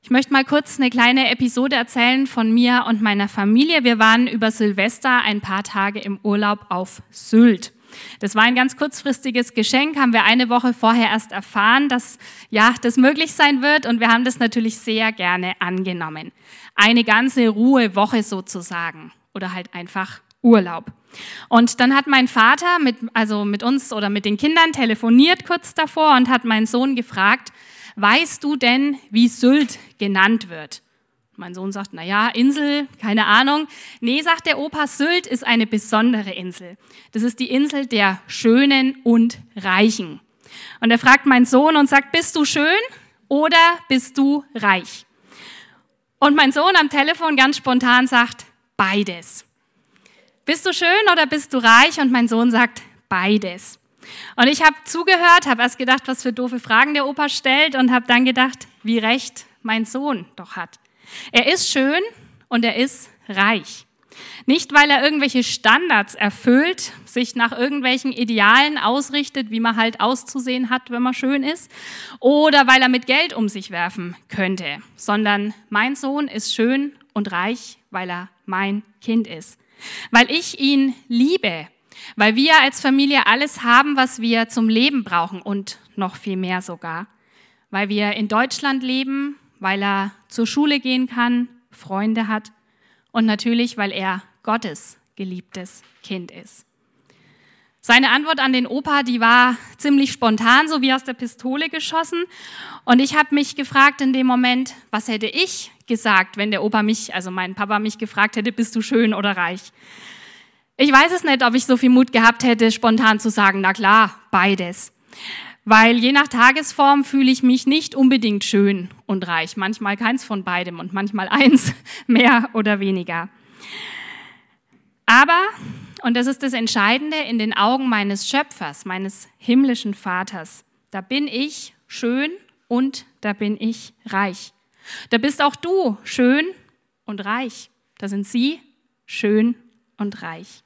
Ich 0.00 0.10
möchte 0.10 0.32
mal 0.32 0.44
kurz 0.44 0.78
eine 0.78 0.90
kleine 0.90 1.30
Episode 1.30 1.76
erzählen 1.76 2.26
von 2.26 2.52
mir 2.52 2.84
und 2.86 3.02
meiner 3.02 3.28
Familie. 3.28 3.82
Wir 3.82 3.98
waren 3.98 4.28
über 4.28 4.50
Silvester 4.50 5.22
ein 5.22 5.40
paar 5.40 5.64
Tage 5.64 5.98
im 5.98 6.20
Urlaub 6.22 6.60
auf 6.68 7.02
Sylt. 7.10 7.72
Das 8.20 8.34
war 8.34 8.44
ein 8.44 8.54
ganz 8.54 8.76
kurzfristiges 8.76 9.54
Geschenk, 9.54 9.96
haben 9.96 10.12
wir 10.12 10.24
eine 10.24 10.48
Woche 10.48 10.72
vorher 10.72 11.08
erst 11.08 11.32
erfahren, 11.32 11.88
dass 11.88 12.18
ja, 12.50 12.74
das 12.82 12.96
möglich 12.96 13.32
sein 13.32 13.60
wird 13.60 13.86
und 13.86 13.98
wir 13.98 14.08
haben 14.08 14.24
das 14.24 14.38
natürlich 14.38 14.78
sehr 14.78 15.10
gerne 15.10 15.54
angenommen. 15.58 16.32
Eine 16.74 17.02
ganze 17.02 17.48
Ruhewoche 17.48 18.22
sozusagen 18.22 19.12
oder 19.34 19.52
halt 19.52 19.74
einfach 19.74 20.20
Urlaub. 20.42 20.92
Und 21.48 21.80
dann 21.80 21.96
hat 21.96 22.06
mein 22.06 22.28
Vater 22.28 22.78
mit, 22.78 22.96
also 23.14 23.44
mit 23.44 23.62
uns 23.62 23.92
oder 23.92 24.10
mit 24.10 24.24
den 24.24 24.36
Kindern 24.36 24.72
telefoniert 24.72 25.44
kurz 25.46 25.74
davor 25.74 26.14
und 26.14 26.28
hat 26.28 26.44
meinen 26.44 26.66
Sohn 26.66 26.94
gefragt, 26.94 27.52
weißt 28.00 28.42
du 28.42 28.56
denn, 28.56 28.98
wie 29.10 29.28
Sylt 29.28 29.78
genannt 29.98 30.48
wird? 30.48 30.82
Mein 31.36 31.54
Sohn 31.54 31.70
sagt, 31.70 31.90
na 31.92 32.02
ja, 32.02 32.28
Insel, 32.28 32.88
keine 33.00 33.26
Ahnung. 33.26 33.68
Nee, 34.00 34.20
sagt 34.22 34.46
der 34.46 34.58
Opa, 34.58 34.86
Sylt 34.88 35.26
ist 35.26 35.46
eine 35.46 35.66
besondere 35.66 36.32
Insel. 36.32 36.76
Das 37.12 37.22
ist 37.22 37.38
die 37.38 37.50
Insel 37.50 37.86
der 37.86 38.20
Schönen 38.26 38.96
und 39.04 39.38
Reichen. 39.54 40.20
Und 40.80 40.90
er 40.90 40.98
fragt 40.98 41.26
meinen 41.26 41.46
Sohn 41.46 41.76
und 41.76 41.88
sagt, 41.88 42.10
bist 42.10 42.34
du 42.34 42.44
schön 42.44 42.64
oder 43.28 43.56
bist 43.88 44.18
du 44.18 44.44
reich? 44.54 45.06
Und 46.18 46.34
mein 46.34 46.50
Sohn 46.50 46.74
am 46.74 46.90
Telefon 46.90 47.36
ganz 47.36 47.56
spontan 47.56 48.08
sagt, 48.08 48.46
beides. 48.76 49.44
Bist 50.44 50.66
du 50.66 50.72
schön 50.72 50.88
oder 51.12 51.26
bist 51.26 51.52
du 51.54 51.58
reich? 51.58 52.00
Und 52.00 52.10
mein 52.10 52.26
Sohn 52.26 52.50
sagt, 52.50 52.82
beides. 53.08 53.77
Und 54.36 54.48
ich 54.48 54.62
habe 54.62 54.76
zugehört, 54.84 55.46
habe 55.46 55.62
erst 55.62 55.78
gedacht, 55.78 56.02
was 56.06 56.22
für 56.22 56.32
doofe 56.32 56.60
Fragen 56.60 56.94
der 56.94 57.06
Opa 57.06 57.28
stellt 57.28 57.74
und 57.74 57.92
habe 57.92 58.06
dann 58.06 58.24
gedacht, 58.24 58.66
wie 58.82 58.98
recht 58.98 59.46
mein 59.62 59.84
Sohn 59.84 60.26
doch 60.36 60.56
hat. 60.56 60.78
Er 61.32 61.52
ist 61.52 61.70
schön 61.70 62.02
und 62.48 62.64
er 62.64 62.76
ist 62.76 63.10
reich. 63.28 63.86
Nicht, 64.46 64.72
weil 64.72 64.90
er 64.90 65.04
irgendwelche 65.04 65.44
Standards 65.44 66.14
erfüllt, 66.14 66.92
sich 67.04 67.36
nach 67.36 67.52
irgendwelchen 67.52 68.12
Idealen 68.12 68.78
ausrichtet, 68.78 69.50
wie 69.50 69.60
man 69.60 69.76
halt 69.76 70.00
auszusehen 70.00 70.70
hat, 70.70 70.90
wenn 70.90 71.02
man 71.02 71.14
schön 71.14 71.42
ist, 71.42 71.70
oder 72.20 72.66
weil 72.66 72.82
er 72.82 72.88
mit 72.88 73.06
Geld 73.06 73.32
um 73.32 73.48
sich 73.48 73.70
werfen 73.70 74.16
könnte, 74.28 74.78
sondern 74.96 75.54
mein 75.68 75.96
Sohn 75.96 76.28
ist 76.28 76.54
schön 76.54 76.96
und 77.12 77.30
reich, 77.30 77.78
weil 77.90 78.10
er 78.10 78.28
mein 78.46 78.82
Kind 79.00 79.26
ist. 79.26 79.58
Weil 80.10 80.30
ich 80.30 80.58
ihn 80.58 80.94
liebe, 81.08 81.68
weil 82.16 82.36
wir 82.36 82.60
als 82.60 82.80
Familie 82.80 83.26
alles 83.26 83.62
haben, 83.62 83.96
was 83.96 84.20
wir 84.20 84.48
zum 84.48 84.68
Leben 84.68 85.04
brauchen 85.04 85.40
und 85.42 85.78
noch 85.96 86.16
viel 86.16 86.36
mehr 86.36 86.62
sogar. 86.62 87.06
Weil 87.70 87.88
wir 87.88 88.12
in 88.12 88.28
Deutschland 88.28 88.82
leben, 88.82 89.36
weil 89.60 89.82
er 89.82 90.12
zur 90.28 90.46
Schule 90.46 90.80
gehen 90.80 91.06
kann, 91.06 91.48
Freunde 91.70 92.28
hat 92.28 92.52
und 93.12 93.26
natürlich, 93.26 93.76
weil 93.76 93.92
er 93.92 94.22
Gottes 94.42 94.98
geliebtes 95.16 95.82
Kind 96.02 96.30
ist. 96.30 96.64
Seine 97.80 98.10
Antwort 98.10 98.40
an 98.40 98.52
den 98.52 98.66
Opa, 98.66 99.02
die 99.02 99.20
war 99.20 99.56
ziemlich 99.78 100.12
spontan, 100.12 100.68
so 100.68 100.82
wie 100.82 100.92
aus 100.92 101.04
der 101.04 101.14
Pistole 101.14 101.68
geschossen. 101.68 102.24
Und 102.84 102.98
ich 102.98 103.16
habe 103.16 103.34
mich 103.34 103.56
gefragt 103.56 104.00
in 104.00 104.12
dem 104.12 104.26
Moment, 104.26 104.74
was 104.90 105.08
hätte 105.08 105.26
ich 105.26 105.70
gesagt, 105.86 106.36
wenn 106.36 106.50
der 106.50 106.62
Opa 106.62 106.82
mich, 106.82 107.14
also 107.14 107.30
mein 107.30 107.54
Papa 107.54 107.78
mich 107.78 107.96
gefragt 107.96 108.36
hätte, 108.36 108.52
bist 108.52 108.76
du 108.76 108.82
schön 108.82 109.14
oder 109.14 109.36
reich? 109.36 109.72
Ich 110.78 110.90
weiß 110.90 111.12
es 111.12 111.24
nicht, 111.24 111.44
ob 111.44 111.54
ich 111.54 111.66
so 111.66 111.76
viel 111.76 111.90
Mut 111.90 112.12
gehabt 112.12 112.44
hätte, 112.44 112.72
spontan 112.72 113.20
zu 113.20 113.30
sagen, 113.30 113.60
na 113.60 113.72
klar, 113.72 114.18
beides 114.30 114.92
weil 115.68 115.98
je 115.98 116.12
nach 116.12 116.28
Tagesform 116.28 117.04
fühle 117.04 117.30
ich 117.30 117.42
mich 117.42 117.66
nicht 117.66 117.94
unbedingt 117.94 118.42
schön 118.42 118.88
und 119.04 119.28
reich. 119.28 119.58
Manchmal 119.58 119.98
keins 119.98 120.24
von 120.24 120.42
beidem 120.42 120.78
und 120.80 120.94
manchmal 120.94 121.28
eins, 121.30 121.74
mehr 122.06 122.48
oder 122.54 122.80
weniger. 122.80 123.28
Aber, 125.04 125.42
und 126.02 126.14
das 126.14 126.26
ist 126.26 126.42
das 126.42 126.54
Entscheidende, 126.54 127.18
in 127.18 127.38
den 127.38 127.54
Augen 127.54 127.86
meines 127.90 128.26
Schöpfers, 128.26 128.86
meines 128.86 129.28
himmlischen 129.36 129.92
Vaters, 129.92 130.64
da 130.90 131.02
bin 131.02 131.28
ich 131.28 131.74
schön 131.86 132.30
und 132.66 133.04
da 133.20 133.34
bin 133.34 133.58
ich 133.60 133.92
reich. 134.06 134.54
Da 135.10 135.18
bist 135.18 135.42
auch 135.42 135.54
du 135.54 135.98
schön 136.02 136.46
und 137.04 137.22
reich. 137.26 137.68
Da 137.98 138.08
sind 138.08 138.26
sie 138.26 138.58
schön 139.04 139.54
und 139.98 140.22
reich. 140.22 140.62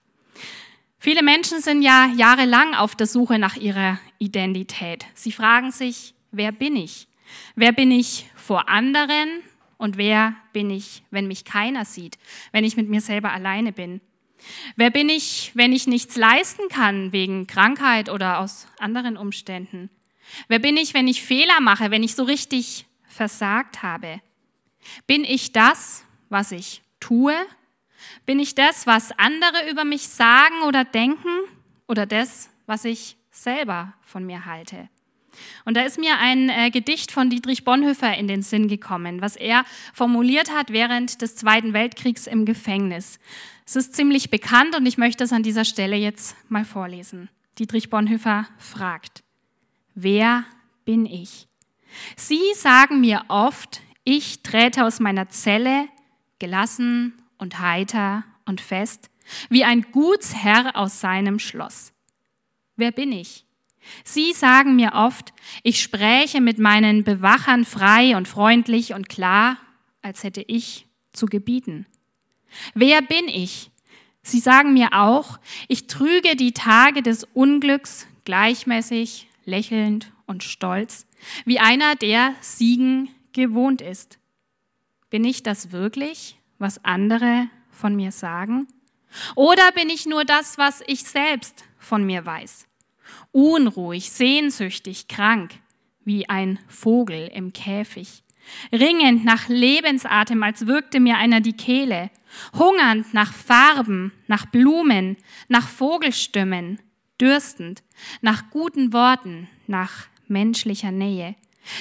Viele 0.99 1.23
Menschen 1.23 1.61
sind 1.61 1.83
ja 1.83 2.07
jahrelang 2.17 2.75
auf 2.75 2.95
der 2.95 3.09
Suche 3.09 3.39
nach 3.39 3.57
ihrer 3.57 3.99
Identität. 4.19 5.05
Sie 5.15 5.33
fragen 5.33 5.73
sich, 5.73 6.15
wer 6.31 6.53
bin 6.53 6.77
ich? 6.77 7.09
Wer 7.57 7.73
bin 7.73 7.91
ich 7.91 8.31
vor 8.37 8.69
anderen 8.69 9.43
und 9.79 9.97
wer 9.97 10.37
bin 10.53 10.71
ich, 10.71 11.03
wenn 11.11 11.27
mich 11.27 11.45
keiner 11.45 11.85
sieht, 11.85 12.19
wenn 12.53 12.65
ich 12.65 12.77
mit 12.77 12.89
mir 12.89 13.01
selber 13.01 13.33
alleine 13.33 13.73
bin? 13.73 14.01
Wer 14.77 14.91
bin 14.91 15.09
ich, 15.09 15.51
wenn 15.55 15.73
ich 15.73 15.87
nichts 15.87 16.17
leisten 16.17 16.69
kann 16.69 17.13
wegen 17.13 17.47
Krankheit 17.47 18.09
oder 18.09 18.39
aus 18.39 18.67
anderen 18.79 19.17
Umständen? 19.17 19.91
Wer 20.49 20.59
bin 20.59 20.77
ich, 20.77 20.95
wenn 20.95 21.09
ich 21.09 21.23
Fehler 21.23 21.61
mache, 21.61 21.91
wenn 21.91 22.03
ich 22.03 22.15
so 22.15 22.23
richtig 22.23 22.87
versagt 23.07 23.83
habe? 23.83 24.21
Bin 25.07 25.25
ich 25.25 25.53
das, 25.53 26.05
was 26.29 26.53
ich 26.53 26.83
tue 27.01 27.35
bin 28.27 28.39
ich 28.39 28.55
das, 28.55 28.87
was 28.87 29.13
andere 29.19 29.71
über 29.71 29.85
mich 29.85 30.09
sagen 30.09 30.63
oder 30.67 30.85
denken 30.85 31.41
oder 31.87 32.07
das, 32.07 32.51
was 32.67 32.85
ich 32.85 33.17
selber 33.31 33.95
von 34.03 34.25
mir 34.25 34.47
halte? 34.47 34.89
Und 35.65 35.77
da 35.77 35.83
ist 35.83 35.99
mir 35.99 36.19
ein 36.19 36.49
äh, 36.49 36.71
Gedicht 36.71 37.11
von 37.11 37.31
Dietrich 37.31 37.65
Bonhoeffer 37.65 38.17
in 38.17 38.29
den 38.29 38.43
Sinn 38.43 38.69
gekommen, 38.69 39.21
was 39.21 39.37
er 39.37 39.65
formuliert 39.95 40.53
hat 40.53 40.73
während 40.73 41.23
des 41.23 41.37
Zweiten 41.37 41.73
Weltkriegs 41.73 42.27
im 42.27 42.45
Gefängnis. 42.45 43.19
Es 43.65 43.77
ist 43.77 43.95
ziemlich 43.95 44.31
bekannt 44.31 44.77
und 44.77 44.87
ich 44.87 44.99
möchte 44.99 45.25
es 45.25 45.33
an 45.33 45.43
dieser 45.43 45.65
Stelle 45.65 45.97
jetzt 45.97 46.37
mal 46.51 46.65
vorlesen. 46.65 47.29
Dietrich 47.59 47.91
Bonhoeffer 47.91 48.47
fragt, 48.59 49.23
wer 49.95 50.45
bin 50.85 51.07
ich? 51.07 51.47
Sie 52.17 52.41
sagen 52.55 53.01
mir 53.01 53.23
oft, 53.29 53.81
ich 54.05 54.43
trete 54.43 54.85
aus 54.85 55.01
meiner 55.01 55.29
Zelle 55.29 55.89
gelassen 56.39 57.22
und 57.43 57.59
heiter 57.59 58.23
und 58.47 58.61
fest, 58.61 59.11
wie 59.51 59.65
ein 59.65 59.83
Gutsherr 59.91 60.77
aus 60.77 61.01
seinem 61.01 61.41
Schloss. 61.41 61.93
Wer 62.77 62.93
bin 62.93 63.11
ich? 63.11 63.45
Sie 64.05 64.33
sagen 64.33 64.77
mir 64.77 64.93
oft, 64.95 65.33
ich 65.65 65.83
spräche 65.83 66.41
mit 66.41 66.59
meinen 66.59 67.03
Bewachern 67.03 67.65
frei 67.65 68.17
und 68.17 68.29
freundlich 68.29 68.95
und 68.95 69.09
klar, 69.09 69.59
als 70.03 70.23
hätte 70.23 70.43
ich 70.47 70.87
zu 71.13 71.27
gebieten. 71.27 71.85
Wer 72.75 73.03
bin 73.03 73.27
ich? 73.27 73.73
Sie 74.23 74.39
sagen 74.39 74.73
mir 74.73 74.93
auch, 74.93 75.41
ich 75.67 75.89
trüge 75.89 76.37
die 76.37 76.53
Tage 76.53 77.03
des 77.03 77.25
Unglücks 77.25 78.07
gleichmäßig, 78.25 79.27
lächelnd 79.45 80.13
und 80.27 80.45
stolz, 80.45 81.07
wie 81.45 81.59
einer, 81.59 81.97
der 81.97 82.37
Siegen 82.41 83.09
gewohnt 83.33 83.83
ist. 83.83 84.21
Bin 85.11 85.25
ich 85.25 85.43
das 85.43 85.73
wirklich? 85.73 86.37
Was 86.63 86.83
andere 86.85 87.49
von 87.71 87.95
mir 87.95 88.13
sagen? 88.13 88.69
Oder 89.35 89.73
bin 89.73 89.91
ich 89.91 90.07
nur 90.07 90.25
das, 90.25 90.57
was 90.57 90.83
ich 90.87 91.03
selbst 91.03 91.65
von 91.79 92.07
mir 92.07 92.25
weiß? 92.25 92.67
Unruhig, 93.33 94.11
sehnsüchtig, 94.11 95.09
krank, 95.09 95.55
wie 96.05 96.29
ein 96.29 96.59
Vogel 96.69 97.29
im 97.35 97.53
Käfig. 97.53 98.23
Ringend 98.73 99.25
nach 99.25 99.49
Lebensatem, 99.49 100.43
als 100.43 100.67
würgte 100.67 101.01
mir 101.01 101.17
einer 101.19 101.41
die 101.41 101.53
Kehle. 101.53 102.11
Hungernd 102.55 103.13
nach 103.13 103.33
Farben, 103.33 104.13
nach 104.27 104.47
Blumen, 104.47 105.17
nach 105.49 105.69
Vogelstimmen. 105.69 106.81
Dürstend 107.21 107.83
nach 108.21 108.51
guten 108.51 108.93
Worten, 108.93 109.49
nach 109.67 110.07
menschlicher 110.27 110.91
Nähe. 110.91 111.37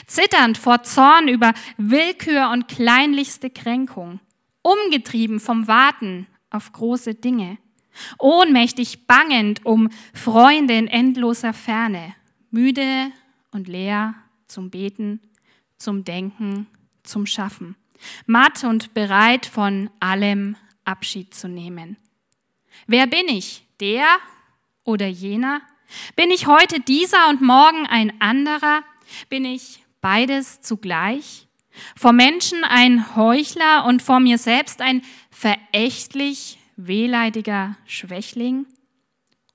Zitternd 0.06 0.58
vor 0.58 0.84
Zorn 0.84 1.28
über 1.28 1.54
Willkür 1.78 2.50
und 2.52 2.68
kleinlichste 2.68 3.50
Kränkung 3.50 4.20
umgetrieben 4.62 5.40
vom 5.40 5.68
Warten 5.68 6.28
auf 6.50 6.72
große 6.72 7.16
Dinge, 7.16 7.58
ohnmächtig 8.20 9.08
bangend 9.08 9.66
um 9.66 9.90
Freunde 10.14 10.76
in 10.76 10.88
endloser 10.88 11.54
Ferne, 11.54 12.16
müde 12.52 13.12
und 13.52 13.68
leer 13.68 14.16
zum 14.48 14.70
Beten, 14.70 15.22
zum 15.78 16.04
Denken, 16.04 16.68
zum 17.04 17.26
Schaffen, 17.26 17.76
matt 18.26 18.64
und 18.64 18.94
bereit 18.94 19.46
von 19.46 19.90
allem 20.00 20.56
Abschied 20.86 21.34
zu 21.34 21.48
nehmen. 21.48 21.98
Wer 22.88 23.08
bin 23.08 23.28
ich? 23.28 23.66
Der 23.80 24.06
oder 24.84 25.08
jener? 25.08 25.62
Bin 26.16 26.32
ich 26.32 26.48
heute 26.48 26.80
dieser 26.80 27.30
und 27.30 27.42
morgen 27.42 27.86
ein 27.88 28.22
anderer? 28.22 28.84
Bin 29.30 29.46
ich 29.46 29.84
beides 30.02 30.62
zugleich? 30.62 31.48
Vor 31.96 32.14
Menschen 32.14 32.64
ein 32.64 33.16
Heuchler 33.16 33.86
und 33.86 34.02
vor 34.02 34.20
mir 34.20 34.38
selbst 34.38 34.82
ein 34.82 35.02
verächtlich 35.30 36.60
wehleidiger 36.76 37.78
Schwächling? 37.86 38.66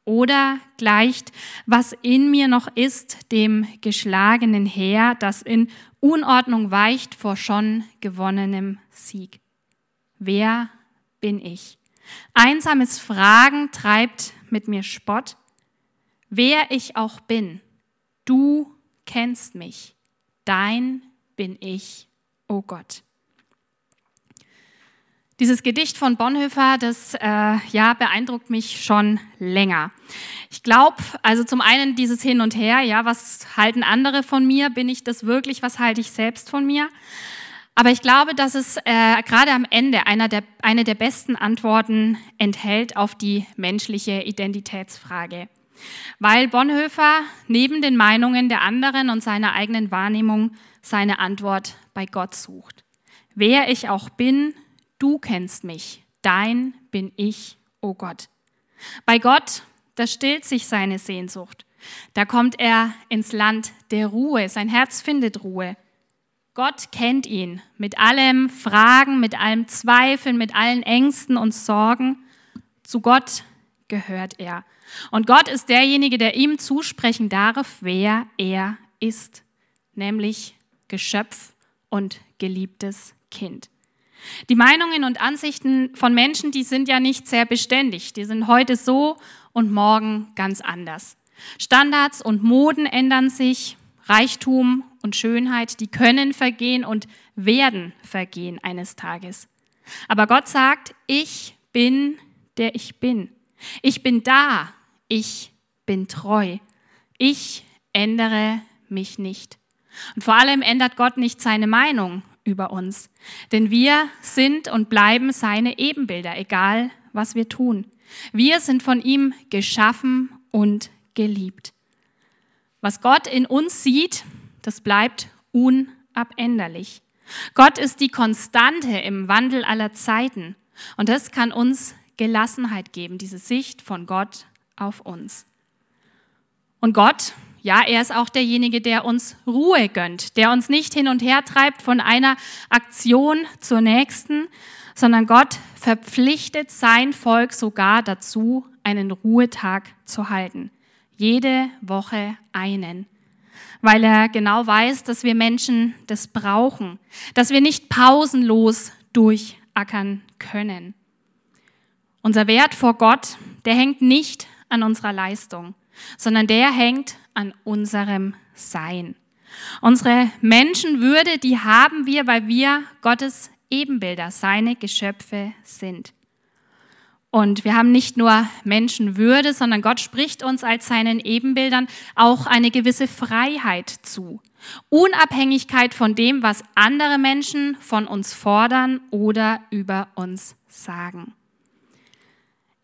Oder 0.04 0.60
gleicht, 0.76 1.32
was 1.66 1.92
in 2.02 2.30
mir 2.30 2.46
noch 2.46 2.68
ist, 2.76 3.32
dem 3.32 3.66
geschlagenen 3.80 4.64
Heer, 4.64 5.16
das 5.16 5.42
in 5.42 5.68
Unordnung 5.98 6.70
weicht 6.70 7.14
vor 7.16 7.36
schon 7.36 7.82
gewonnenem 8.00 8.78
Sieg. 8.90 9.40
Wer 10.18 10.70
bin 11.20 11.44
ich? 11.44 11.78
Einsames 12.34 13.00
Fragen 13.00 13.72
treibt 13.72 14.32
mit 14.48 14.68
mir 14.68 14.84
Spott. 14.84 15.36
Wer 16.30 16.70
ich 16.70 16.96
auch 16.96 17.18
bin, 17.18 17.60
du 18.24 18.72
kennst 19.06 19.56
mich. 19.56 19.96
Dein 20.44 21.02
bin 21.36 21.56
ich, 21.60 22.08
o 22.48 22.54
oh 22.54 22.62
Gott. 22.62 23.02
Dieses 25.38 25.62
Gedicht 25.62 25.98
von 25.98 26.16
Bonhoeffer, 26.16 26.78
das 26.80 27.12
äh, 27.12 27.18
ja 27.70 27.92
beeindruckt 27.92 28.48
mich 28.48 28.82
schon 28.82 29.20
länger. 29.38 29.90
Ich 30.50 30.62
glaube, 30.62 30.96
also 31.22 31.44
zum 31.44 31.60
einen 31.60 31.94
dieses 31.94 32.22
Hin 32.22 32.40
und 32.40 32.56
Her, 32.56 32.80
ja, 32.80 33.04
was 33.04 33.54
halten 33.54 33.82
andere 33.82 34.22
von 34.22 34.46
mir? 34.46 34.70
Bin 34.70 34.88
ich 34.88 35.04
das 35.04 35.26
wirklich? 35.26 35.60
Was 35.60 35.78
halte 35.78 36.00
ich 36.00 36.10
selbst 36.10 36.48
von 36.48 36.64
mir? 36.64 36.88
Aber 37.74 37.90
ich 37.90 38.00
glaube, 38.00 38.34
dass 38.34 38.54
es 38.54 38.78
äh, 38.78 39.22
gerade 39.26 39.52
am 39.52 39.66
Ende 39.68 40.06
einer 40.06 40.28
der, 40.28 40.42
eine 40.62 40.84
der 40.84 40.94
besten 40.94 41.36
Antworten 41.36 42.16
enthält 42.38 42.96
auf 42.96 43.14
die 43.14 43.44
menschliche 43.56 44.22
Identitätsfrage. 44.22 45.50
Weil 46.18 46.48
Bonhoeffer 46.48 47.20
neben 47.48 47.82
den 47.82 47.96
Meinungen 47.96 48.48
der 48.48 48.62
anderen 48.62 49.10
und 49.10 49.22
seiner 49.22 49.52
eigenen 49.54 49.90
Wahrnehmung 49.90 50.52
seine 50.82 51.18
Antwort 51.18 51.76
bei 51.94 52.06
Gott 52.06 52.34
sucht. 52.34 52.84
Wer 53.34 53.70
ich 53.70 53.88
auch 53.88 54.08
bin, 54.08 54.54
du 54.98 55.18
kennst 55.18 55.64
mich, 55.64 56.04
dein 56.22 56.74
bin 56.90 57.12
ich, 57.16 57.58
o 57.80 57.88
oh 57.88 57.94
Gott. 57.94 58.28
Bei 59.04 59.18
Gott, 59.18 59.62
da 59.94 60.06
stillt 60.06 60.44
sich 60.44 60.66
seine 60.66 60.98
Sehnsucht. 60.98 61.66
Da 62.14 62.24
kommt 62.24 62.58
er 62.58 62.92
ins 63.08 63.32
Land 63.32 63.72
der 63.90 64.08
Ruhe, 64.08 64.48
sein 64.48 64.68
Herz 64.68 65.02
findet 65.02 65.42
Ruhe. 65.44 65.76
Gott 66.54 66.90
kennt 66.90 67.26
ihn 67.26 67.60
mit 67.76 67.98
allem 67.98 68.48
Fragen, 68.48 69.20
mit 69.20 69.38
allem 69.38 69.68
Zweifeln, 69.68 70.38
mit 70.38 70.54
allen 70.54 70.82
Ängsten 70.82 71.36
und 71.36 71.52
Sorgen. 71.52 72.24
Zu 72.82 73.00
Gott 73.00 73.44
gehört 73.88 74.38
er. 74.38 74.64
Und 75.10 75.26
Gott 75.26 75.48
ist 75.48 75.68
derjenige, 75.68 76.18
der 76.18 76.36
ihm 76.36 76.58
zusprechen 76.58 77.28
darf, 77.28 77.78
wer 77.80 78.26
er 78.38 78.78
ist, 79.00 79.42
nämlich 79.94 80.54
Geschöpf 80.88 81.54
und 81.88 82.20
geliebtes 82.38 83.14
Kind. 83.30 83.70
Die 84.48 84.54
Meinungen 84.54 85.04
und 85.04 85.20
Ansichten 85.20 85.94
von 85.94 86.14
Menschen, 86.14 86.50
die 86.50 86.62
sind 86.62 86.88
ja 86.88 87.00
nicht 87.00 87.28
sehr 87.28 87.44
beständig. 87.44 88.12
Die 88.12 88.24
sind 88.24 88.46
heute 88.46 88.76
so 88.76 89.16
und 89.52 89.72
morgen 89.72 90.32
ganz 90.34 90.60
anders. 90.60 91.16
Standards 91.58 92.22
und 92.22 92.42
Moden 92.42 92.86
ändern 92.86 93.30
sich, 93.30 93.76
Reichtum 94.04 94.84
und 95.02 95.16
Schönheit, 95.16 95.80
die 95.80 95.88
können 95.88 96.32
vergehen 96.32 96.84
und 96.84 97.06
werden 97.34 97.92
vergehen 98.02 98.58
eines 98.62 98.96
Tages. 98.96 99.48
Aber 100.08 100.26
Gott 100.26 100.48
sagt, 100.48 100.94
ich 101.06 101.56
bin, 101.72 102.18
der 102.56 102.74
ich 102.74 102.98
bin. 103.00 103.30
Ich 103.82 104.02
bin 104.02 104.22
da, 104.22 104.72
ich 105.08 105.52
bin 105.86 106.08
treu. 106.08 106.58
Ich 107.18 107.64
ändere 107.92 108.60
mich 108.88 109.18
nicht. 109.18 109.58
Und 110.14 110.22
vor 110.22 110.34
allem 110.34 110.62
ändert 110.62 110.96
Gott 110.96 111.16
nicht 111.16 111.40
seine 111.40 111.66
Meinung 111.66 112.22
über 112.44 112.70
uns. 112.70 113.10
Denn 113.52 113.70
wir 113.70 114.08
sind 114.20 114.68
und 114.68 114.88
bleiben 114.88 115.32
seine 115.32 115.78
Ebenbilder, 115.78 116.36
egal 116.36 116.90
was 117.12 117.34
wir 117.34 117.48
tun. 117.48 117.86
Wir 118.32 118.60
sind 118.60 118.82
von 118.82 119.00
ihm 119.00 119.34
geschaffen 119.50 120.30
und 120.50 120.90
geliebt. 121.14 121.72
Was 122.80 123.00
Gott 123.00 123.26
in 123.26 123.46
uns 123.46 123.82
sieht, 123.82 124.24
das 124.62 124.80
bleibt 124.80 125.28
unabänderlich. 125.52 127.02
Gott 127.54 127.78
ist 127.78 128.00
die 128.00 128.08
Konstante 128.08 128.98
im 128.98 129.28
Wandel 129.28 129.64
aller 129.64 129.92
Zeiten. 129.92 130.54
Und 130.96 131.08
das 131.08 131.32
kann 131.32 131.52
uns 131.52 131.94
Gelassenheit 132.16 132.92
geben, 132.92 133.18
diese 133.18 133.38
Sicht 133.38 133.82
von 133.82 134.06
Gott 134.06 134.46
auf 134.76 135.00
uns. 135.00 135.46
Und 136.80 136.92
Gott 136.92 137.32
ja, 137.66 137.82
er 137.84 138.00
ist 138.00 138.14
auch 138.14 138.28
derjenige, 138.28 138.80
der 138.80 139.04
uns 139.04 139.34
Ruhe 139.44 139.88
gönnt, 139.88 140.36
der 140.36 140.52
uns 140.52 140.68
nicht 140.68 140.94
hin 140.94 141.08
und 141.08 141.20
her 141.20 141.44
treibt 141.44 141.82
von 141.82 141.98
einer 141.98 142.36
Aktion 142.70 143.38
zur 143.58 143.80
nächsten, 143.80 144.46
sondern 144.94 145.26
Gott 145.26 145.58
verpflichtet 145.74 146.70
sein 146.70 147.12
Volk 147.12 147.52
sogar 147.52 148.04
dazu, 148.04 148.64
einen 148.84 149.10
Ruhetag 149.10 149.82
zu 150.04 150.30
halten. 150.30 150.70
Jede 151.16 151.68
Woche 151.80 152.36
einen. 152.52 153.06
Weil 153.82 154.04
er 154.04 154.28
genau 154.28 154.64
weiß, 154.64 155.02
dass 155.02 155.24
wir 155.24 155.34
Menschen 155.34 155.96
das 156.06 156.28
brauchen, 156.28 157.00
dass 157.34 157.50
wir 157.50 157.60
nicht 157.60 157.88
pausenlos 157.88 158.92
durchackern 159.12 160.22
können. 160.38 160.94
Unser 162.26 162.48
Wert 162.48 162.74
vor 162.74 162.94
Gott, 162.94 163.36
der 163.66 163.76
hängt 163.76 164.02
nicht 164.02 164.48
an 164.68 164.82
unserer 164.82 165.12
Leistung, 165.12 165.76
sondern 166.18 166.48
der 166.48 166.72
hängt 166.72 167.18
an 167.34 167.54
unserem 167.62 168.34
Sein. 168.52 169.14
Unsere 169.80 170.32
Menschenwürde, 170.40 171.38
die 171.38 171.60
haben 171.60 172.04
wir, 172.04 172.26
weil 172.26 172.48
wir 172.48 172.82
Gottes 173.00 173.52
Ebenbilder, 173.70 174.32
seine 174.32 174.74
Geschöpfe 174.74 175.52
sind. 175.62 176.14
Und 177.30 177.64
wir 177.64 177.76
haben 177.76 177.92
nicht 177.92 178.16
nur 178.16 178.48
Menschenwürde, 178.64 179.54
sondern 179.54 179.80
Gott 179.80 180.00
spricht 180.00 180.42
uns 180.42 180.64
als 180.64 180.88
seinen 180.88 181.20
Ebenbildern 181.20 181.86
auch 182.16 182.46
eine 182.46 182.72
gewisse 182.72 183.06
Freiheit 183.06 183.88
zu. 183.88 184.40
Unabhängigkeit 184.88 185.94
von 185.94 186.16
dem, 186.16 186.42
was 186.42 186.64
andere 186.74 187.18
Menschen 187.18 187.76
von 187.78 188.08
uns 188.08 188.34
fordern 188.34 189.00
oder 189.12 189.60
über 189.70 190.08
uns 190.16 190.56
sagen. 190.66 191.32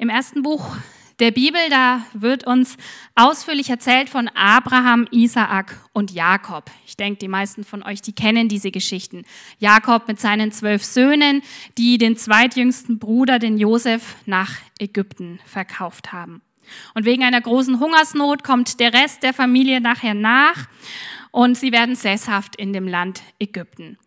Im 0.03 0.09
ersten 0.09 0.43
Buch 0.43 0.75
der 1.21 1.31
Bibel, 1.31 1.61
da 1.71 2.05
wird 2.13 2.45
uns 2.45 2.77
ausführlich 3.15 3.71
erzählt 3.71 4.11
von 4.11 4.27
Abraham, 4.35 5.07
Isaak 5.13 5.79
und 5.93 6.11
Jakob. 6.11 6.73
Ich 6.89 6.97
denke, 6.97 7.21
die 7.21 7.29
meisten 7.29 7.63
von 7.63 7.85
euch, 7.85 8.03
die 8.03 8.13
kennen 8.13 8.49
diese 8.49 8.73
Geschichten. 8.73 9.23
Jakob 9.61 10.09
mit 10.09 10.19
seinen 10.19 10.51
zwölf 10.51 10.83
Söhnen, 10.83 11.41
die 11.79 11.99
den 11.99 12.17
zweitjüngsten 12.17 12.99
Bruder, 12.99 13.39
den 13.39 13.59
Josef, 13.59 14.17
nach 14.27 14.57
Ägypten 14.81 15.39
verkauft 15.47 16.13
haben. 16.13 16.43
Und 16.95 17.05
wegen 17.05 17.23
einer 17.23 17.41
großen 17.41 17.79
Hungersnot 17.79 18.43
kommt 18.43 18.81
der 18.81 18.93
Rest 18.93 19.23
der 19.23 19.35
Familie 19.35 19.81
nachher 19.81 20.15
nach 20.15 20.67
und 21.31 21.57
sie 21.57 21.71
werden 21.71 21.95
sesshaft 21.95 22.57
in 22.57 22.73
dem 22.73 22.89
Land 22.89 23.23
Ägypten. 23.39 23.99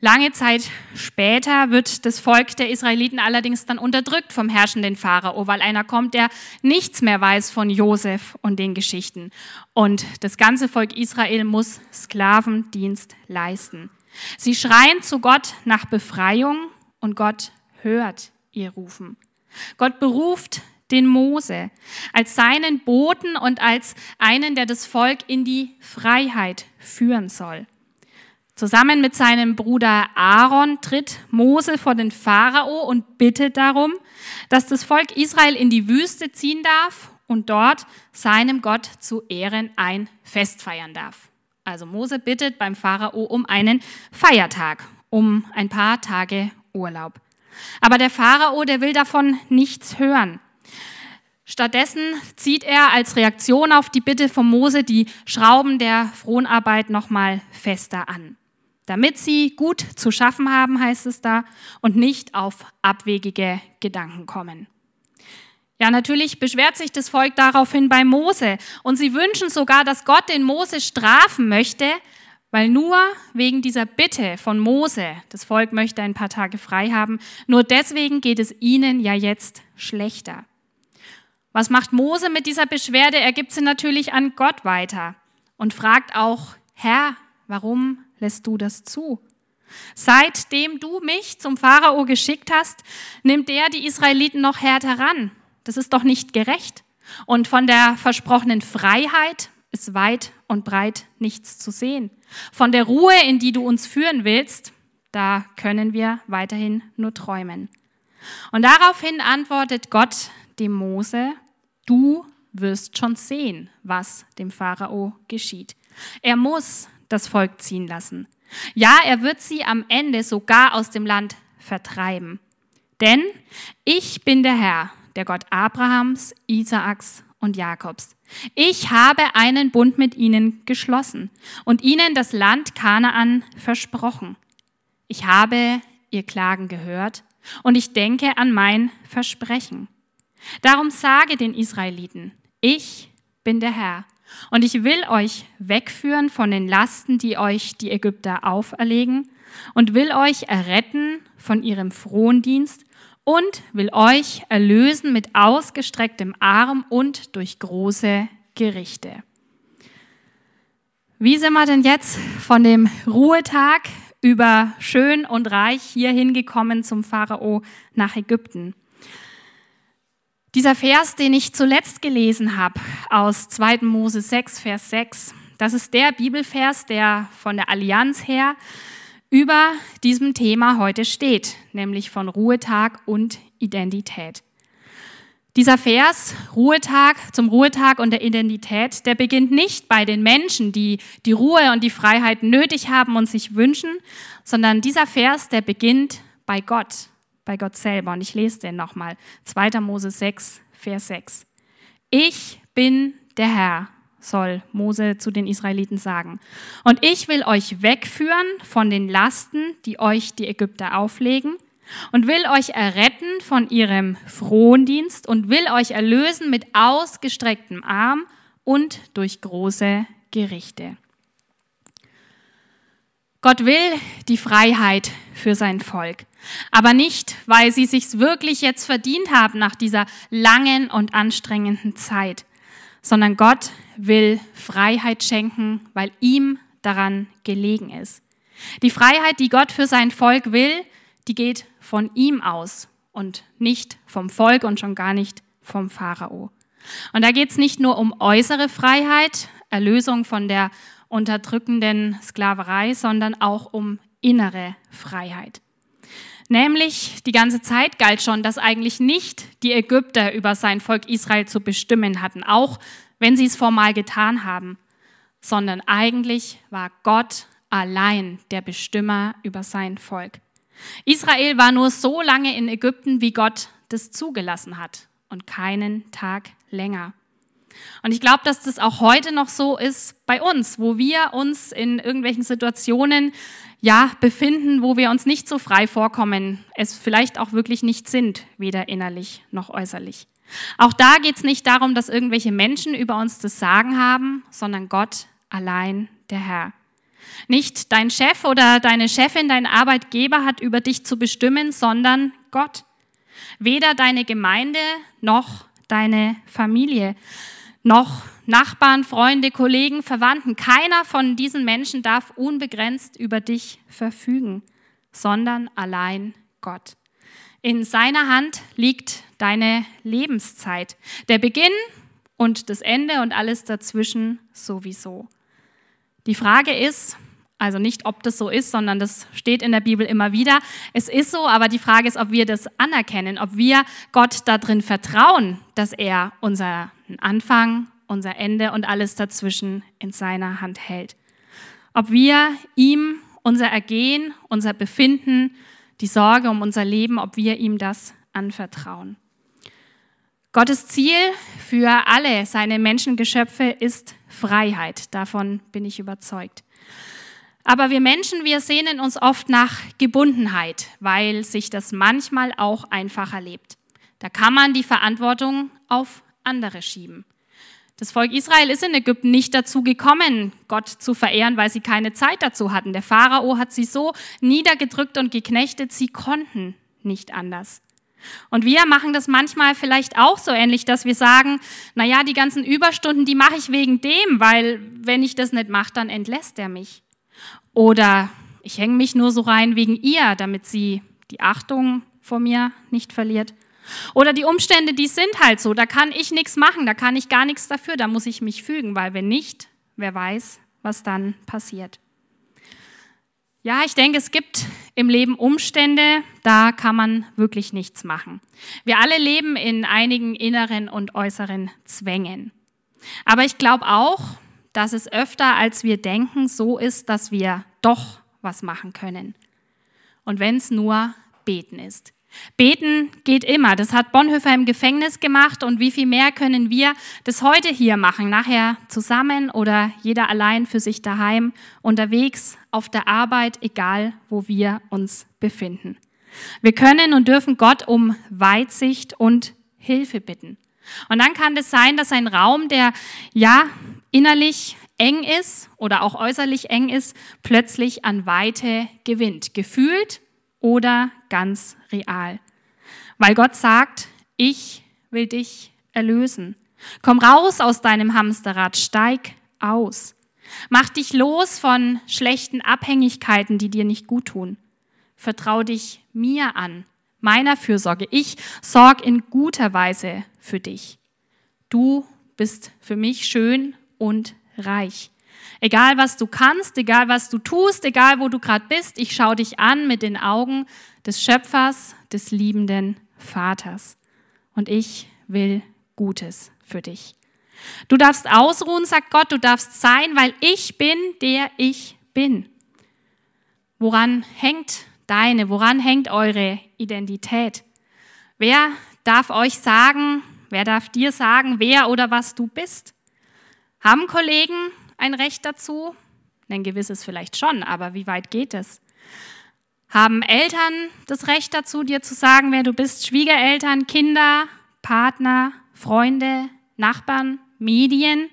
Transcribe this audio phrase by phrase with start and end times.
[0.00, 5.62] Lange Zeit später wird das Volk der Israeliten allerdings dann unterdrückt vom herrschenden Pharao, weil
[5.62, 6.28] einer kommt, der
[6.60, 9.30] nichts mehr weiß von Josef und den Geschichten.
[9.72, 13.88] Und das ganze Volk Israel muss Sklavendienst leisten.
[14.36, 16.58] Sie schreien zu Gott nach Befreiung
[17.00, 19.16] und Gott hört ihr Rufen.
[19.78, 21.70] Gott beruft den Mose
[22.12, 27.66] als seinen Boten und als einen, der das Volk in die Freiheit führen soll.
[28.56, 33.92] Zusammen mit seinem Bruder Aaron tritt Mose vor den Pharao und bittet darum,
[34.48, 39.68] dass das Volk Israel in die Wüste ziehen darf und dort seinem Gott zu Ehren
[39.76, 41.28] ein Fest feiern darf.
[41.64, 47.20] Also Mose bittet beim Pharao um einen Feiertag, um ein paar Tage Urlaub.
[47.82, 50.40] Aber der Pharao, der will davon nichts hören.
[51.44, 57.42] Stattdessen zieht er als Reaktion auf die Bitte von Mose die Schrauben der Fronarbeit nochmal
[57.50, 58.38] fester an
[58.86, 61.44] damit sie gut zu schaffen haben, heißt es da,
[61.80, 64.68] und nicht auf abwegige Gedanken kommen.
[65.78, 70.28] Ja, natürlich beschwert sich das Volk daraufhin bei Mose und sie wünschen sogar, dass Gott
[70.30, 71.84] den Mose strafen möchte,
[72.50, 72.96] weil nur
[73.34, 78.22] wegen dieser Bitte von Mose, das Volk möchte ein paar Tage frei haben, nur deswegen
[78.22, 80.46] geht es ihnen ja jetzt schlechter.
[81.52, 83.18] Was macht Mose mit dieser Beschwerde?
[83.18, 85.14] Er gibt sie natürlich an Gott weiter
[85.58, 87.16] und fragt auch, Herr,
[87.48, 89.20] warum lässt du das zu?
[89.94, 92.82] Seitdem du mich zum Pharao geschickt hast,
[93.22, 95.32] nimmt der die Israeliten noch härter ran.
[95.64, 96.84] Das ist doch nicht gerecht.
[97.26, 102.10] Und von der versprochenen Freiheit ist weit und breit nichts zu sehen.
[102.52, 104.72] Von der Ruhe, in die du uns führen willst,
[105.12, 107.68] da können wir weiterhin nur träumen.
[108.52, 111.32] Und daraufhin antwortet Gott dem Mose,
[111.86, 115.76] du wirst schon sehen, was dem Pharao geschieht.
[116.22, 118.28] Er muss das Volk ziehen lassen.
[118.74, 122.40] Ja, er wird sie am Ende sogar aus dem Land vertreiben.
[123.00, 123.22] Denn
[123.84, 128.16] ich bin der Herr, der Gott Abrahams, Isaaks und Jakobs.
[128.54, 131.30] Ich habe einen Bund mit ihnen geschlossen
[131.64, 134.36] und ihnen das Land Kanaan versprochen.
[135.08, 137.22] Ich habe ihr Klagen gehört
[137.62, 139.88] und ich denke an mein Versprechen.
[140.62, 143.10] Darum sage den Israeliten, ich
[143.44, 144.04] bin der Herr
[144.50, 149.28] und ich will euch wegführen von den Lasten, die euch die Ägypter auferlegen
[149.74, 152.84] und will euch erretten von ihrem Frondienst
[153.24, 159.22] und will euch erlösen mit ausgestrecktem Arm und durch große Gerichte.
[161.18, 163.82] Wie sind wir denn jetzt von dem Ruhetag
[164.20, 167.62] über schön und reich hier hingekommen zum Pharao
[167.94, 168.74] nach Ägypten?
[170.56, 173.80] Dieser Vers, den ich zuletzt gelesen habe, aus 2.
[173.82, 178.56] Mose 6, Vers 6, das ist der Bibelvers, der von der Allianz her
[179.28, 184.42] über diesem Thema heute steht, nämlich von Ruhetag und Identität.
[185.56, 191.00] Dieser Vers, Ruhetag, zum Ruhetag und der Identität, der beginnt nicht bei den Menschen, die
[191.26, 193.90] die Ruhe und die Freiheit nötig haben und sich wünschen,
[194.42, 197.10] sondern dieser Vers, der beginnt bei Gott
[197.46, 198.12] bei Gott selber.
[198.12, 199.16] Und ich lese den nochmal.
[199.44, 199.80] 2.
[199.80, 201.46] Mose 6, Vers 6.
[202.10, 203.88] Ich bin der Herr,
[204.20, 206.38] soll Mose zu den Israeliten sagen.
[206.84, 211.56] Und ich will euch wegführen von den Lasten, die euch die Ägypter auflegen,
[212.12, 218.24] und will euch erretten von ihrem Frondienst und will euch erlösen mit ausgestrecktem Arm
[218.64, 220.96] und durch große Gerichte.
[223.46, 223.92] Gott will
[224.26, 226.24] die Freiheit für sein Volk.
[226.72, 232.44] Aber nicht, weil sie sich's wirklich jetzt verdient haben nach dieser langen und anstrengenden Zeit,
[233.02, 238.20] sondern Gott will Freiheit schenken, weil ihm daran gelegen ist.
[238.82, 240.84] Die Freiheit, die Gott für sein Volk will,
[241.28, 246.50] die geht von ihm aus und nicht vom Volk und schon gar nicht vom Pharao.
[247.12, 250.72] Und da geht es nicht nur um äußere Freiheit, Erlösung von der
[251.08, 255.60] unterdrückenden Sklaverei, sondern auch um innere Freiheit.
[256.48, 261.46] Nämlich die ganze Zeit galt schon, dass eigentlich nicht die Ägypter über sein Volk Israel
[261.46, 262.78] zu bestimmen hatten, auch
[263.18, 264.78] wenn sie es formal getan haben,
[265.40, 270.40] sondern eigentlich war Gott allein der Bestimmer über sein Volk.
[271.04, 276.50] Israel war nur so lange in Ägypten, wie Gott das zugelassen hat und keinen Tag
[276.70, 277.12] länger.
[278.02, 281.72] Und ich glaube, dass das auch heute noch so ist bei uns, wo wir uns
[281.72, 283.32] in irgendwelchen Situationen
[283.80, 288.44] ja, befinden, wo wir uns nicht so frei vorkommen, es vielleicht auch wirklich nicht sind,
[288.58, 290.26] weder innerlich noch äußerlich.
[290.78, 294.88] Auch da geht es nicht darum, dass irgendwelche Menschen über uns das Sagen haben, sondern
[294.88, 296.72] Gott allein der Herr.
[297.48, 302.84] Nicht dein Chef oder deine Chefin, dein Arbeitgeber hat über dich zu bestimmen, sondern Gott.
[303.58, 304.78] Weder deine Gemeinde
[305.20, 307.14] noch deine Familie
[307.86, 310.56] noch Nachbarn, Freunde, Kollegen, Verwandten.
[310.56, 314.62] Keiner von diesen Menschen darf unbegrenzt über dich verfügen,
[315.12, 316.96] sondern allein Gott.
[317.62, 320.96] In seiner Hand liegt deine Lebenszeit,
[321.28, 321.72] der Beginn
[322.36, 325.28] und das Ende und alles dazwischen sowieso.
[326.26, 327.16] Die Frage ist,
[327.58, 330.60] also nicht, ob das so ist, sondern das steht in der Bibel immer wieder.
[330.92, 334.82] Es ist so, aber die Frage ist, ob wir das anerkennen, ob wir Gott darin
[334.82, 341.16] vertrauen, dass er unseren Anfang, unser Ende und alles dazwischen in seiner Hand hält.
[341.94, 345.54] Ob wir ihm unser Ergehen, unser Befinden,
[346.02, 349.16] die Sorge um unser Leben, ob wir ihm das anvertrauen.
[350.52, 351.16] Gottes Ziel
[351.58, 355.14] für alle seine Menschengeschöpfe ist Freiheit.
[355.14, 356.64] Davon bin ich überzeugt.
[357.68, 363.40] Aber wir Menschen, wir sehnen uns oft nach Gebundenheit, weil sich das manchmal auch einfacher
[363.40, 363.76] lebt.
[364.20, 367.24] Da kann man die Verantwortung auf andere schieben.
[367.96, 372.12] Das Volk Israel ist in Ägypten nicht dazu gekommen, Gott zu verehren, weil sie keine
[372.12, 372.92] Zeit dazu hatten.
[372.92, 377.82] Der Pharao hat sie so niedergedrückt und geknechtet, sie konnten nicht anders.
[378.48, 381.58] Und wir machen das manchmal vielleicht auch so ähnlich, dass wir sagen,
[381.96, 385.68] na ja, die ganzen Überstunden, die mache ich wegen dem, weil wenn ich das nicht
[385.68, 387.02] mache, dann entlässt er mich.
[387.76, 388.30] Oder
[388.62, 393.12] ich hänge mich nur so rein wegen ihr, damit sie die Achtung vor mir nicht
[393.12, 393.52] verliert.
[394.14, 397.28] Oder die Umstände, die sind halt so, da kann ich nichts machen, da kann ich
[397.28, 401.34] gar nichts dafür, da muss ich mich fügen, weil wenn nicht, wer weiß, was dann
[401.44, 402.00] passiert.
[403.62, 408.40] Ja, ich denke, es gibt im Leben Umstände, da kann man wirklich nichts machen.
[408.84, 412.52] Wir alle leben in einigen inneren und äußeren Zwängen.
[413.26, 414.38] Aber ich glaube auch,
[414.76, 419.34] dass es öfter, als wir denken, so ist, dass wir doch was machen können.
[420.24, 422.12] Und wenn es nur beten ist.
[422.58, 423.76] Beten geht immer.
[423.76, 426.92] Das hat Bonhoeffer im Gefängnis gemacht und wie viel mehr können wir
[427.24, 433.08] das heute hier machen, nachher zusammen oder jeder allein für sich daheim, unterwegs, auf der
[433.08, 435.96] Arbeit, egal wo wir uns befinden.
[436.60, 440.58] Wir können und dürfen Gott um Weitsicht und Hilfe bitten.
[441.08, 442.92] Und dann kann es sein, dass ein Raum, der
[443.32, 443.64] ja
[444.10, 449.54] innerlich eng ist oder auch äußerlich eng ist, plötzlich an Weite gewinnt.
[449.54, 450.20] Gefühlt
[450.60, 452.40] oder ganz real.
[453.18, 456.56] Weil Gott sagt, ich will dich erlösen.
[457.02, 460.14] Komm raus aus deinem Hamsterrad, steig aus.
[460.68, 464.56] Mach dich los von schlechten Abhängigkeiten, die dir nicht gut tun.
[465.16, 466.84] Vertrau dich mir an,
[467.20, 468.06] meiner Fürsorge.
[468.10, 470.98] Ich sorg in guter Weise für dich.
[471.68, 475.10] Du bist für mich schön und reich.
[475.60, 479.36] Egal was du kannst, egal was du tust, egal wo du gerade bist, ich schaue
[479.36, 480.66] dich an mit den Augen
[481.04, 483.96] des Schöpfers, des liebenden Vaters.
[484.54, 485.62] Und ich will
[485.94, 487.14] Gutes für dich.
[487.88, 492.48] Du darfst ausruhen, sagt Gott, du darfst sein, weil ich bin, der ich bin.
[493.78, 497.64] Woran hängt deine, woran hängt eure Identität?
[498.38, 498.70] Wer
[499.04, 502.94] darf euch sagen, wer darf dir sagen, wer oder was du bist?
[503.80, 505.94] Haben Kollegen ein Recht dazu?
[506.48, 508.80] Ein gewisses vielleicht schon, aber wie weit geht es?
[509.88, 513.06] Haben Eltern das Recht dazu, dir zu sagen, wer du bist?
[513.06, 514.46] Schwiegereltern, Kinder,
[514.82, 518.28] Partner, Freunde, Nachbarn, Medien?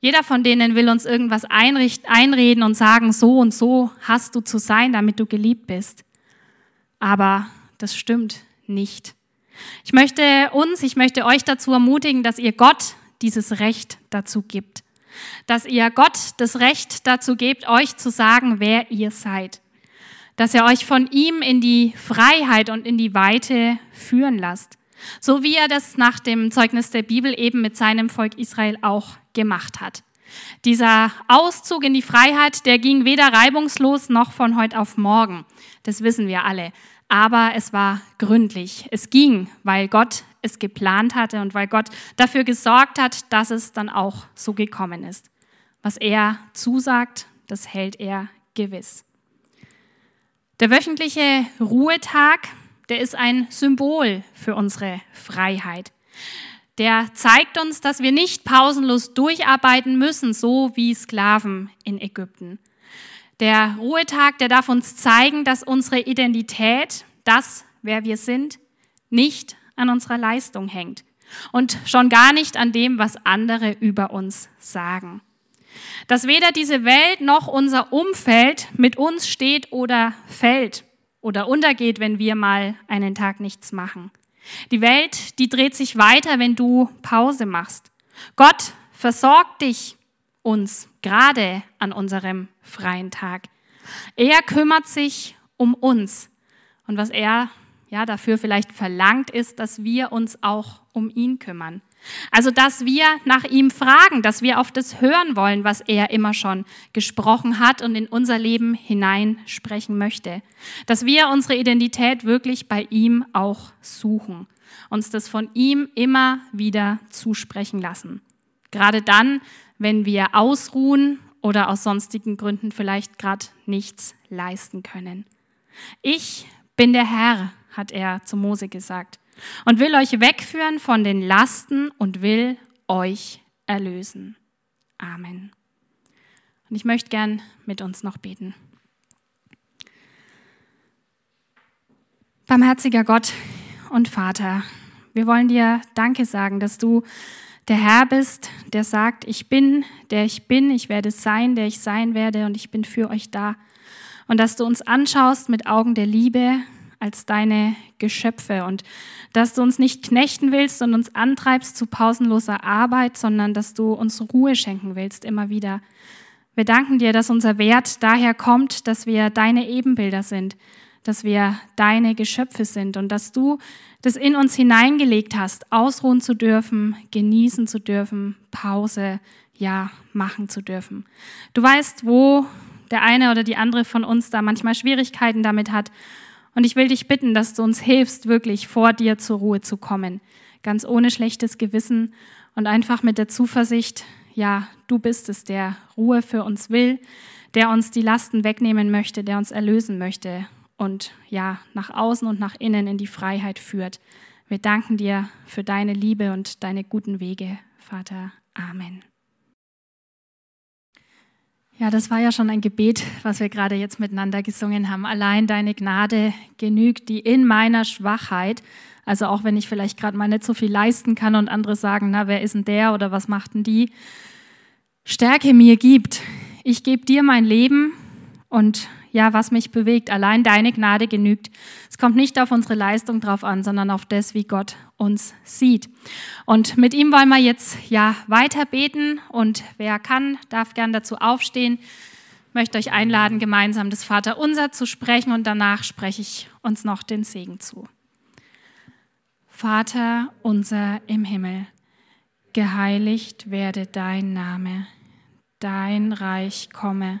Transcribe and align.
Jeder 0.00 0.22
von 0.22 0.44
denen 0.44 0.74
will 0.74 0.88
uns 0.88 1.04
irgendwas 1.04 1.44
einreden 1.44 2.62
und 2.62 2.74
sagen, 2.74 3.12
so 3.12 3.38
und 3.38 3.52
so 3.52 3.90
hast 4.02 4.34
du 4.34 4.40
zu 4.40 4.58
sein, 4.58 4.92
damit 4.92 5.18
du 5.18 5.26
geliebt 5.26 5.66
bist. 5.66 6.04
Aber 6.98 7.46
das 7.78 7.96
stimmt 7.96 8.40
nicht. 8.66 9.14
Ich 9.84 9.92
möchte 9.92 10.50
uns, 10.52 10.82
ich 10.82 10.96
möchte 10.96 11.24
euch 11.24 11.44
dazu 11.44 11.72
ermutigen, 11.72 12.22
dass 12.22 12.38
ihr 12.38 12.52
Gott 12.52 12.94
dieses 13.22 13.58
Recht 13.58 13.98
dazu 14.10 14.42
gibt 14.42 14.84
dass 15.46 15.66
ihr 15.66 15.90
Gott 15.90 16.18
das 16.38 16.60
Recht 16.60 17.06
dazu 17.06 17.36
gebt, 17.36 17.68
euch 17.68 17.96
zu 17.96 18.10
sagen, 18.10 18.60
wer 18.60 18.90
ihr 18.90 19.10
seid. 19.10 19.60
Dass 20.36 20.54
ihr 20.54 20.64
euch 20.64 20.84
von 20.84 21.08
ihm 21.10 21.42
in 21.42 21.60
die 21.60 21.94
Freiheit 21.96 22.70
und 22.70 22.86
in 22.86 22.98
die 22.98 23.14
Weite 23.14 23.78
führen 23.92 24.38
lasst. 24.38 24.75
So 25.20 25.42
wie 25.42 25.56
er 25.56 25.68
das 25.68 25.96
nach 25.96 26.18
dem 26.18 26.50
Zeugnis 26.50 26.90
der 26.90 27.02
Bibel 27.02 27.38
eben 27.38 27.60
mit 27.60 27.76
seinem 27.76 28.08
Volk 28.08 28.38
Israel 28.38 28.78
auch 28.82 29.16
gemacht 29.34 29.80
hat. 29.80 30.02
Dieser 30.64 31.12
Auszug 31.28 31.84
in 31.84 31.94
die 31.94 32.02
Freiheit, 32.02 32.66
der 32.66 32.78
ging 32.78 33.04
weder 33.04 33.32
reibungslos 33.32 34.08
noch 34.08 34.32
von 34.32 34.56
heute 34.56 34.78
auf 34.78 34.96
morgen. 34.96 35.44
Das 35.84 36.02
wissen 36.02 36.26
wir 36.26 36.44
alle. 36.44 36.72
Aber 37.08 37.52
es 37.54 37.72
war 37.72 38.00
gründlich. 38.18 38.86
Es 38.90 39.10
ging, 39.10 39.48
weil 39.62 39.88
Gott 39.88 40.24
es 40.42 40.58
geplant 40.58 41.14
hatte 41.14 41.40
und 41.40 41.54
weil 41.54 41.68
Gott 41.68 41.88
dafür 42.16 42.44
gesorgt 42.44 42.98
hat, 42.98 43.32
dass 43.32 43.50
es 43.50 43.72
dann 43.72 43.88
auch 43.88 44.26
so 44.34 44.54
gekommen 44.54 45.04
ist. 45.04 45.30
Was 45.82 45.96
er 45.96 46.38
zusagt, 46.52 47.26
das 47.46 47.72
hält 47.72 48.00
er 48.00 48.28
gewiss. 48.54 49.04
Der 50.58 50.70
wöchentliche 50.70 51.46
Ruhetag, 51.60 52.48
der 52.88 53.00
ist 53.00 53.14
ein 53.14 53.46
Symbol 53.50 54.22
für 54.34 54.54
unsere 54.54 55.00
Freiheit. 55.12 55.92
Der 56.78 57.08
zeigt 57.14 57.58
uns, 57.60 57.80
dass 57.80 58.00
wir 58.00 58.12
nicht 58.12 58.44
pausenlos 58.44 59.14
durcharbeiten 59.14 59.98
müssen, 59.98 60.34
so 60.34 60.72
wie 60.74 60.94
Sklaven 60.94 61.70
in 61.84 62.00
Ägypten. 62.00 62.58
Der 63.40 63.76
Ruhetag, 63.78 64.38
der 64.38 64.48
darf 64.48 64.68
uns 64.68 64.96
zeigen, 64.96 65.44
dass 65.44 65.62
unsere 65.62 66.00
Identität, 66.00 67.04
das, 67.24 67.64
wer 67.82 68.04
wir 68.04 68.16
sind, 68.16 68.58
nicht 69.10 69.56
an 69.76 69.90
unserer 69.90 70.18
Leistung 70.18 70.68
hängt 70.68 71.04
und 71.52 71.78
schon 71.86 72.08
gar 72.08 72.32
nicht 72.32 72.56
an 72.56 72.72
dem, 72.72 72.98
was 72.98 73.16
andere 73.26 73.72
über 73.80 74.10
uns 74.10 74.48
sagen. 74.58 75.20
Dass 76.08 76.26
weder 76.26 76.52
diese 76.52 76.84
Welt 76.84 77.20
noch 77.20 77.46
unser 77.46 77.92
Umfeld 77.92 78.68
mit 78.76 78.96
uns 78.96 79.28
steht 79.28 79.72
oder 79.72 80.14
fällt 80.26 80.84
oder 81.26 81.48
untergeht, 81.48 81.98
wenn 81.98 82.20
wir 82.20 82.36
mal 82.36 82.76
einen 82.86 83.16
Tag 83.16 83.40
nichts 83.40 83.72
machen. 83.72 84.12
Die 84.70 84.80
Welt, 84.80 85.40
die 85.40 85.48
dreht 85.48 85.74
sich 85.74 85.98
weiter, 85.98 86.38
wenn 86.38 86.54
du 86.54 86.88
Pause 87.02 87.46
machst. 87.46 87.90
Gott 88.36 88.74
versorgt 88.92 89.60
dich 89.60 89.96
uns 90.42 90.88
gerade 91.02 91.64
an 91.80 91.90
unserem 91.90 92.46
freien 92.62 93.10
Tag. 93.10 93.48
Er 94.14 94.40
kümmert 94.42 94.86
sich 94.86 95.34
um 95.56 95.74
uns. 95.74 96.30
Und 96.86 96.96
was 96.96 97.10
er 97.10 97.50
ja, 97.90 98.06
dafür 98.06 98.38
vielleicht 98.38 98.70
verlangt 98.70 99.30
ist, 99.30 99.58
dass 99.58 99.82
wir 99.82 100.12
uns 100.12 100.40
auch 100.44 100.80
um 100.92 101.10
ihn 101.10 101.40
kümmern. 101.40 101.82
Also, 102.30 102.50
dass 102.50 102.84
wir 102.84 103.04
nach 103.24 103.44
ihm 103.44 103.70
fragen, 103.70 104.22
dass 104.22 104.42
wir 104.42 104.60
auf 104.60 104.70
das 104.70 105.00
hören 105.00 105.36
wollen, 105.36 105.64
was 105.64 105.80
er 105.80 106.10
immer 106.10 106.34
schon 106.34 106.64
gesprochen 106.92 107.58
hat 107.58 107.82
und 107.82 107.94
in 107.94 108.06
unser 108.06 108.38
Leben 108.38 108.74
hineinsprechen 108.74 109.98
möchte. 109.98 110.42
Dass 110.86 111.04
wir 111.04 111.28
unsere 111.28 111.56
Identität 111.56 112.24
wirklich 112.24 112.68
bei 112.68 112.86
ihm 112.90 113.24
auch 113.32 113.72
suchen, 113.80 114.46
uns 114.90 115.10
das 115.10 115.28
von 115.28 115.50
ihm 115.54 115.88
immer 115.94 116.40
wieder 116.52 116.98
zusprechen 117.10 117.80
lassen. 117.80 118.20
Gerade 118.70 119.02
dann, 119.02 119.40
wenn 119.78 120.04
wir 120.04 120.34
ausruhen 120.34 121.18
oder 121.42 121.68
aus 121.68 121.82
sonstigen 121.84 122.36
Gründen 122.36 122.72
vielleicht 122.72 123.18
gerade 123.18 123.46
nichts 123.66 124.14
leisten 124.28 124.82
können. 124.82 125.24
Ich 126.02 126.46
bin 126.76 126.92
der 126.92 127.08
Herr, 127.08 127.52
hat 127.72 127.92
er 127.92 128.22
zu 128.24 128.36
Mose 128.36 128.68
gesagt, 128.68 129.18
und 129.64 129.78
will 129.78 129.94
euch 129.94 130.20
wegführen 130.20 130.78
von 130.78 131.04
den 131.04 131.22
Lasten 131.22 131.90
und 131.98 132.22
will 132.22 132.56
euch 132.88 133.40
erlösen. 133.66 134.36
Amen. 134.98 135.52
Und 136.68 136.76
ich 136.76 136.84
möchte 136.84 137.10
gern 137.10 137.42
mit 137.64 137.82
uns 137.82 138.02
noch 138.02 138.16
beten. 138.16 138.54
Barmherziger 142.46 143.04
Gott 143.04 143.32
und 143.90 144.08
Vater, 144.08 144.62
wir 145.14 145.26
wollen 145.26 145.48
dir 145.48 145.80
Danke 145.94 146.24
sagen, 146.24 146.60
dass 146.60 146.78
du 146.78 147.02
der 147.68 147.76
Herr 147.76 148.06
bist, 148.06 148.50
der 148.72 148.84
sagt, 148.84 149.24
ich 149.26 149.48
bin, 149.48 149.84
der 150.10 150.24
ich 150.24 150.46
bin, 150.46 150.70
ich 150.70 150.88
werde 150.88 151.10
sein, 151.10 151.56
der 151.56 151.66
ich 151.66 151.80
sein 151.80 152.14
werde 152.14 152.46
und 152.46 152.56
ich 152.56 152.70
bin 152.70 152.84
für 152.84 153.10
euch 153.10 153.30
da. 153.30 153.56
Und 154.28 154.38
dass 154.38 154.56
du 154.56 154.64
uns 154.64 154.82
anschaust 154.82 155.48
mit 155.48 155.66
Augen 155.66 155.94
der 155.94 156.06
Liebe, 156.06 156.60
als 157.00 157.26
deine 157.26 157.76
Geschöpfe 157.98 158.64
und 158.64 158.82
dass 159.32 159.54
du 159.54 159.62
uns 159.62 159.78
nicht 159.78 160.02
knechten 160.02 160.52
willst 160.52 160.80
und 160.82 160.94
uns 160.94 161.14
antreibst 161.14 161.76
zu 161.76 161.86
pausenloser 161.86 162.64
Arbeit, 162.64 163.16
sondern 163.16 163.54
dass 163.54 163.74
du 163.74 163.92
uns 163.92 164.22
Ruhe 164.32 164.54
schenken 164.54 164.96
willst 164.96 165.24
immer 165.24 165.48
wieder. 165.48 165.80
Wir 166.54 166.64
danken 166.64 166.98
dir, 166.98 167.12
dass 167.12 167.28
unser 167.28 167.58
Wert 167.58 168.02
daher 168.02 168.32
kommt, 168.32 168.86
dass 168.86 169.06
wir 169.06 169.28
deine 169.28 169.68
Ebenbilder 169.68 170.22
sind, 170.22 170.56
dass 171.02 171.22
wir 171.22 171.58
deine 171.76 172.14
Geschöpfe 172.14 172.64
sind 172.64 172.96
und 172.96 173.08
dass 173.08 173.30
du 173.30 173.58
das 174.02 174.16
in 174.16 174.36
uns 174.36 174.54
hineingelegt 174.54 175.36
hast, 175.36 175.70
ausruhen 175.70 176.20
zu 176.20 176.34
dürfen, 176.34 176.96
genießen 177.10 177.66
zu 177.66 177.78
dürfen, 177.78 178.36
Pause, 178.50 179.20
ja, 179.54 179.90
machen 180.12 180.48
zu 180.48 180.62
dürfen. 180.62 181.04
Du 181.54 181.62
weißt, 181.62 182.06
wo 182.06 182.46
der 182.90 183.02
eine 183.02 183.30
oder 183.30 183.42
die 183.42 183.56
andere 183.56 183.84
von 183.84 184.04
uns 184.04 184.30
da 184.30 184.42
manchmal 184.42 184.74
Schwierigkeiten 184.74 185.42
damit 185.42 185.70
hat. 185.72 185.90
Und 186.56 186.64
ich 186.64 186.74
will 186.74 186.88
dich 186.88 187.06
bitten, 187.06 187.34
dass 187.34 187.52
du 187.52 187.62
uns 187.62 187.80
hilfst, 187.80 188.28
wirklich 188.28 188.66
vor 188.66 188.94
dir 188.94 189.18
zur 189.18 189.38
Ruhe 189.38 189.60
zu 189.60 189.76
kommen, 189.76 190.22
ganz 190.62 190.86
ohne 190.86 191.10
schlechtes 191.10 191.58
Gewissen 191.58 192.14
und 192.54 192.66
einfach 192.66 193.02
mit 193.02 193.18
der 193.18 193.28
Zuversicht, 193.28 194.04
ja, 194.34 194.66
du 194.86 194.98
bist 194.98 195.28
es, 195.28 195.44
der 195.44 195.76
Ruhe 195.98 196.22
für 196.22 196.44
uns 196.44 196.70
will, 196.70 196.98
der 197.52 197.68
uns 197.68 197.90
die 197.90 198.00
Lasten 198.00 198.42
wegnehmen 198.42 198.90
möchte, 198.90 199.22
der 199.22 199.36
uns 199.36 199.50
erlösen 199.50 199.98
möchte 199.98 200.46
und 200.78 201.12
ja, 201.28 201.58
nach 201.74 201.90
außen 201.90 202.26
und 202.26 202.40
nach 202.40 202.54
innen 202.58 202.86
in 202.86 202.96
die 202.96 203.06
Freiheit 203.06 203.58
führt. 203.58 204.00
Wir 204.48 204.58
danken 204.58 204.96
dir 204.96 205.28
für 205.44 205.62
deine 205.62 205.92
Liebe 205.92 206.32
und 206.32 206.64
deine 206.64 206.84
guten 206.84 207.20
Wege, 207.20 207.58
Vater. 207.78 208.32
Amen. 208.54 209.04
Ja, 211.78 211.90
das 211.90 212.10
war 212.10 212.20
ja 212.20 212.32
schon 212.32 212.48
ein 212.48 212.62
Gebet, 212.62 213.02
was 213.22 213.38
wir 213.38 213.50
gerade 213.50 213.74
jetzt 213.74 214.00
miteinander 214.00 214.42
gesungen 214.42 214.90
haben. 214.90 215.04
Allein 215.04 215.46
deine 215.46 215.74
Gnade 215.74 216.32
genügt, 216.56 217.10
die 217.10 217.18
in 217.18 217.46
meiner 217.46 217.84
Schwachheit, 217.84 218.62
also 219.04 219.26
auch 219.26 219.44
wenn 219.44 219.58
ich 219.58 219.68
vielleicht 219.68 220.00
gerade 220.00 220.16
mal 220.16 220.26
nicht 220.26 220.42
so 220.42 220.54
viel 220.54 220.72
leisten 220.72 221.14
kann 221.14 221.34
und 221.34 221.50
andere 221.50 221.76
sagen, 221.76 222.10
na, 222.10 222.28
wer 222.28 222.40
ist 222.40 222.54
denn 222.54 222.64
der 222.64 222.94
oder 222.94 223.12
was 223.12 223.28
macht 223.28 223.52
denn 223.52 223.62
die, 223.62 223.90
Stärke 225.04 225.52
mir 225.54 225.76
gibt. 225.76 226.22
Ich 226.64 226.82
gebe 226.82 227.04
dir 227.04 227.22
mein 227.22 227.44
Leben 227.44 227.92
und 228.48 228.88
ja, 229.16 229.32
was 229.32 229.50
mich 229.50 229.70
bewegt. 229.70 230.10
Allein 230.10 230.42
deine 230.42 230.72
Gnade 230.72 231.08
genügt. 231.08 231.50
Es 231.88 231.96
kommt 231.96 232.16
nicht 232.16 232.38
auf 232.38 232.50
unsere 232.50 232.74
Leistung 232.74 233.22
drauf 233.22 233.44
an, 233.44 233.64
sondern 233.64 233.90
auf 233.90 234.04
das, 234.04 234.34
wie 234.34 234.44
Gott 234.44 234.76
uns 234.98 235.32
sieht. 235.42 235.88
Und 236.44 236.76
mit 236.76 236.92
ihm 236.92 237.10
wollen 237.12 237.30
wir 237.30 237.38
jetzt 237.38 237.78
ja 237.88 238.14
weiter 238.26 238.66
beten 238.66 239.18
und 239.30 239.64
wer 239.78 239.98
kann, 239.98 240.36
darf 240.50 240.74
gern 240.74 240.92
dazu 240.92 241.16
aufstehen. 241.16 241.78
Ich 242.48 242.54
möchte 242.54 242.76
euch 242.76 242.92
einladen, 242.92 243.38
gemeinsam 243.38 243.88
das 243.88 244.04
Vaterunser 244.04 244.70
zu 244.70 244.84
sprechen 244.84 245.32
und 245.32 245.46
danach 245.46 245.82
spreche 245.82 246.20
ich 246.20 246.50
uns 246.60 246.84
noch 246.84 247.02
den 247.02 247.24
Segen 247.24 247.58
zu. 247.58 247.88
Vater 249.48 250.30
unser 250.42 251.00
im 251.06 251.24
Himmel, 251.24 251.66
geheiligt 252.52 253.50
werde 253.50 253.86
dein 253.86 254.34
Name, 254.34 254.86
dein 255.58 256.12
Reich 256.12 256.68
komme 256.70 257.20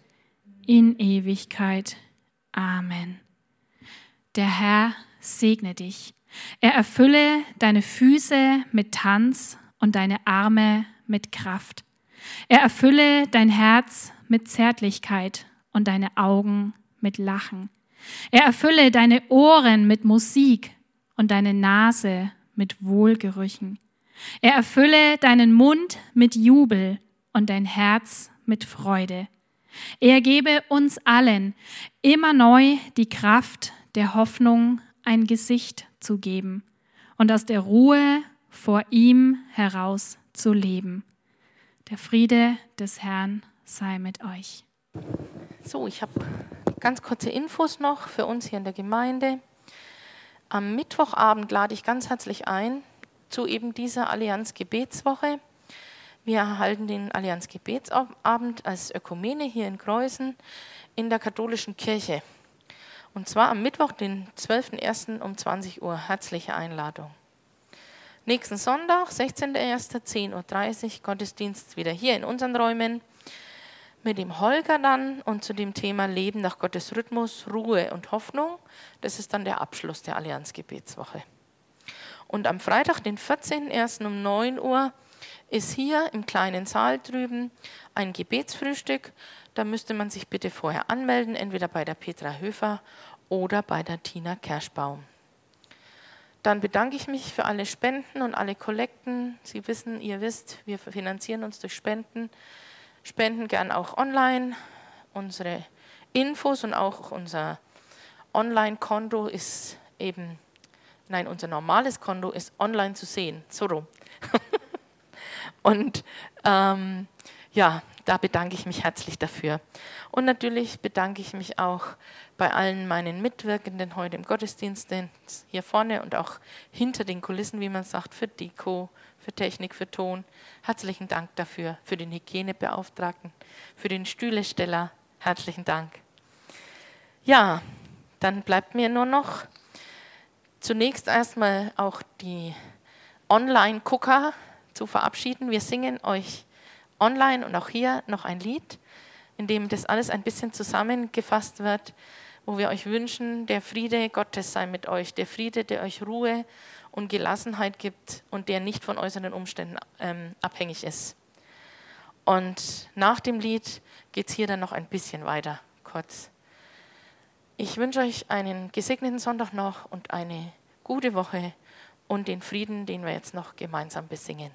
in 0.67 0.97
Ewigkeit. 0.99 1.97
Amen. 2.51 3.19
Der 4.35 4.59
Herr 4.59 4.93
segne 5.19 5.73
dich. 5.73 6.13
Er 6.61 6.73
erfülle 6.73 7.39
deine 7.59 7.81
Füße 7.81 8.63
mit 8.71 8.93
Tanz 8.93 9.57
und 9.79 9.95
deine 9.95 10.25
Arme 10.25 10.85
mit 11.07 11.31
Kraft. 11.31 11.83
Er 12.47 12.59
erfülle 12.59 13.27
dein 13.27 13.49
Herz 13.49 14.11
mit 14.27 14.47
Zärtlichkeit 14.47 15.45
und 15.73 15.87
deine 15.87 16.15
Augen 16.15 16.73
mit 16.99 17.17
Lachen. 17.17 17.69
Er 18.31 18.43
erfülle 18.43 18.91
deine 18.91 19.21
Ohren 19.29 19.87
mit 19.87 20.05
Musik 20.05 20.71
und 21.17 21.31
deine 21.31 21.53
Nase 21.53 22.31
mit 22.55 22.83
Wohlgerüchen. 22.83 23.79
Er 24.41 24.53
erfülle 24.53 25.17
deinen 25.17 25.51
Mund 25.53 25.97
mit 26.13 26.35
Jubel 26.35 26.99
und 27.33 27.49
dein 27.49 27.65
Herz 27.65 28.29
mit 28.45 28.63
Freude. 28.63 29.27
Er 29.99 30.21
gebe 30.21 30.63
uns 30.69 30.97
allen 31.05 31.55
immer 32.01 32.33
neu 32.33 32.77
die 32.97 33.09
Kraft 33.09 33.73
der 33.95 34.15
Hoffnung 34.15 34.81
ein 35.03 35.25
Gesicht 35.25 35.87
zu 35.99 36.17
geben 36.17 36.63
und 37.17 37.31
aus 37.31 37.45
der 37.45 37.59
Ruhe 37.61 38.21
vor 38.49 38.83
ihm 38.89 39.37
heraus 39.53 40.17
zu 40.33 40.53
leben. 40.53 41.03
Der 41.89 41.97
Friede 41.97 42.57
des 42.79 43.01
Herrn 43.03 43.43
sei 43.65 43.99
mit 43.99 44.23
euch. 44.23 44.63
So, 45.63 45.87
ich 45.87 46.01
habe 46.01 46.13
ganz 46.79 47.01
kurze 47.01 47.29
Infos 47.29 47.79
noch 47.79 48.07
für 48.07 48.25
uns 48.25 48.47
hier 48.47 48.57
in 48.57 48.63
der 48.63 48.73
Gemeinde. 48.73 49.39
Am 50.49 50.75
Mittwochabend 50.75 51.51
lade 51.51 51.73
ich 51.73 51.83
ganz 51.83 52.09
herzlich 52.09 52.47
ein 52.47 52.83
zu 53.29 53.47
eben 53.47 53.73
dieser 53.73 54.09
Allianz 54.09 54.53
Gebetswoche. 54.53 55.39
Wir 56.23 56.37
erhalten 56.37 56.85
den 56.85 57.11
Allianz 57.11 57.47
Gebetsabend 57.47 58.63
als 58.63 58.93
Ökumene 58.93 59.43
hier 59.45 59.67
in 59.67 59.79
Kreuzen 59.79 60.37
in 60.95 61.09
der 61.09 61.17
katholischen 61.17 61.75
Kirche. 61.75 62.21
Und 63.15 63.27
zwar 63.27 63.49
am 63.49 63.63
Mittwoch, 63.63 63.91
den 63.91 64.27
12.01. 64.37 65.19
um 65.19 65.35
20 65.35 65.81
Uhr. 65.81 65.97
Herzliche 65.97 66.53
Einladung. 66.53 67.09
Nächsten 68.25 68.57
Sonntag, 68.57 69.09
16.01. 69.09 70.31
10.30 70.31 70.83
Uhr, 70.85 70.91
Gottesdienst 71.01 71.75
wieder 71.75 71.91
hier 71.91 72.15
in 72.15 72.23
unseren 72.23 72.55
Räumen 72.55 73.01
mit 74.03 74.19
dem 74.19 74.39
Holger 74.39 74.77
dann 74.77 75.21
und 75.23 75.43
zu 75.43 75.53
dem 75.53 75.73
Thema 75.73 76.05
Leben 76.05 76.39
nach 76.39 76.59
Gottes 76.59 76.95
Rhythmus, 76.95 77.45
Ruhe 77.51 77.91
und 77.93 78.11
Hoffnung. 78.11 78.59
Das 79.01 79.17
ist 79.17 79.33
dann 79.33 79.43
der 79.43 79.59
Abschluss 79.59 80.03
der 80.03 80.17
Allianz 80.17 80.53
Gebetswoche. 80.53 81.23
Und 82.27 82.45
am 82.45 82.59
Freitag, 82.59 82.99
den 82.99 83.17
14.01. 83.17 84.05
um 84.05 84.21
9 84.21 84.59
Uhr, 84.59 84.93
ist 85.51 85.73
hier 85.73 86.09
im 86.13 86.25
kleinen 86.25 86.65
Saal 86.65 86.99
drüben 86.99 87.51
ein 87.93 88.13
Gebetsfrühstück. 88.13 89.11
Da 89.53 89.65
müsste 89.65 89.93
man 89.93 90.09
sich 90.09 90.29
bitte 90.29 90.49
vorher 90.49 90.89
anmelden, 90.89 91.35
entweder 91.35 91.67
bei 91.67 91.83
der 91.83 91.93
Petra 91.93 92.37
Höfer 92.37 92.81
oder 93.27 93.61
bei 93.61 93.83
der 93.83 94.01
Tina 94.01 94.35
Kerschbaum. 94.37 95.03
Dann 96.41 96.61
bedanke 96.61 96.95
ich 96.95 97.07
mich 97.07 97.33
für 97.33 97.45
alle 97.45 97.65
Spenden 97.65 98.21
und 98.21 98.33
alle 98.33 98.55
Kollekten. 98.55 99.37
Sie 99.43 99.67
wissen, 99.67 100.01
ihr 100.01 100.21
wisst, 100.21 100.59
wir 100.65 100.79
finanzieren 100.79 101.43
uns 101.43 101.59
durch 101.59 101.75
Spenden. 101.75 102.29
Spenden 103.03 103.47
gern 103.47 103.71
auch 103.71 103.97
online. 103.97 104.55
Unsere 105.13 105.65
Infos 106.13 106.63
und 106.63 106.73
auch 106.73 107.11
unser 107.11 107.59
Online-Konto 108.33 109.27
ist 109.27 109.77
eben, 109.99 110.39
nein, 111.09 111.27
unser 111.27 111.47
normales 111.47 111.99
Konto 111.99 112.31
ist 112.31 112.53
online 112.57 112.93
zu 112.93 113.05
sehen. 113.05 113.43
So 113.49 113.65
rum. 113.65 113.87
Und 115.63 116.03
ähm, 116.43 117.07
ja, 117.53 117.81
da 118.05 118.17
bedanke 118.17 118.55
ich 118.55 118.65
mich 118.65 118.83
herzlich 118.83 119.19
dafür. 119.19 119.59
Und 120.09 120.25
natürlich 120.25 120.79
bedanke 120.79 121.21
ich 121.21 121.33
mich 121.33 121.59
auch 121.59 121.85
bei 122.37 122.51
allen 122.51 122.87
meinen 122.87 123.21
Mitwirkenden 123.21 123.95
heute 123.95 124.15
im 124.15 124.23
Gottesdienst, 124.23 124.89
hier 125.47 125.63
vorne 125.63 126.01
und 126.01 126.15
auch 126.15 126.39
hinter 126.71 127.03
den 127.03 127.21
Kulissen, 127.21 127.59
wie 127.59 127.69
man 127.69 127.83
sagt, 127.83 128.13
für 128.13 128.27
Deko, 128.27 128.89
für 129.19 129.31
Technik, 129.31 129.75
für 129.75 129.89
Ton. 129.89 130.23
Herzlichen 130.63 131.07
Dank 131.07 131.29
dafür, 131.35 131.77
für 131.83 131.97
den 131.97 132.11
Hygienebeauftragten, 132.11 133.31
für 133.75 133.87
den 133.89 134.05
Stühlesteller. 134.05 134.91
Herzlichen 135.19 135.65
Dank. 135.65 135.91
Ja, 137.23 137.61
dann 138.19 138.41
bleibt 138.41 138.73
mir 138.73 138.89
nur 138.89 139.05
noch 139.05 139.43
zunächst 140.59 141.07
erstmal 141.07 141.71
auch 141.75 142.01
die 142.21 142.55
Online-Gucker 143.29 144.33
zu 144.73 144.87
verabschieden. 144.87 145.51
Wir 145.51 145.61
singen 145.61 145.99
euch 146.03 146.45
online 146.99 147.45
und 147.45 147.55
auch 147.55 147.69
hier 147.69 148.03
noch 148.07 148.25
ein 148.25 148.39
Lied, 148.39 148.79
in 149.37 149.47
dem 149.47 149.69
das 149.69 149.85
alles 149.85 150.09
ein 150.09 150.21
bisschen 150.21 150.53
zusammengefasst 150.53 151.59
wird, 151.59 151.93
wo 152.45 152.57
wir 152.57 152.69
euch 152.69 152.85
wünschen, 152.85 153.45
der 153.45 153.61
Friede 153.61 154.09
Gottes 154.09 154.53
sei 154.53 154.65
mit 154.65 154.87
euch, 154.87 155.13
der 155.13 155.27
Friede, 155.27 155.63
der 155.63 155.83
euch 155.83 156.03
Ruhe 156.03 156.45
und 156.91 157.09
Gelassenheit 157.09 157.79
gibt 157.79 158.23
und 158.31 158.49
der 158.49 158.59
nicht 158.59 158.83
von 158.83 158.97
äußeren 158.97 159.33
Umständen 159.33 159.77
ähm, 159.99 160.35
abhängig 160.41 160.83
ist. 160.83 161.15
Und 162.25 162.89
nach 162.95 163.19
dem 163.19 163.39
Lied 163.39 163.81
geht 164.11 164.29
es 164.29 164.35
hier 164.35 164.47
dann 164.47 164.59
noch 164.59 164.71
ein 164.71 164.85
bisschen 164.85 165.25
weiter, 165.25 165.59
kurz. 165.83 166.29
Ich 167.57 167.77
wünsche 167.77 167.99
euch 167.99 168.29
einen 168.29 168.71
gesegneten 168.71 169.19
Sonntag 169.19 169.53
noch 169.53 169.89
und 169.91 170.11
eine 170.11 170.51
gute 170.83 171.13
Woche 171.13 171.53
und 172.07 172.27
den 172.27 172.41
Frieden, 172.41 172.85
den 172.85 173.05
wir 173.05 173.13
jetzt 173.13 173.33
noch 173.33 173.55
gemeinsam 173.55 174.07
besingen. 174.07 174.51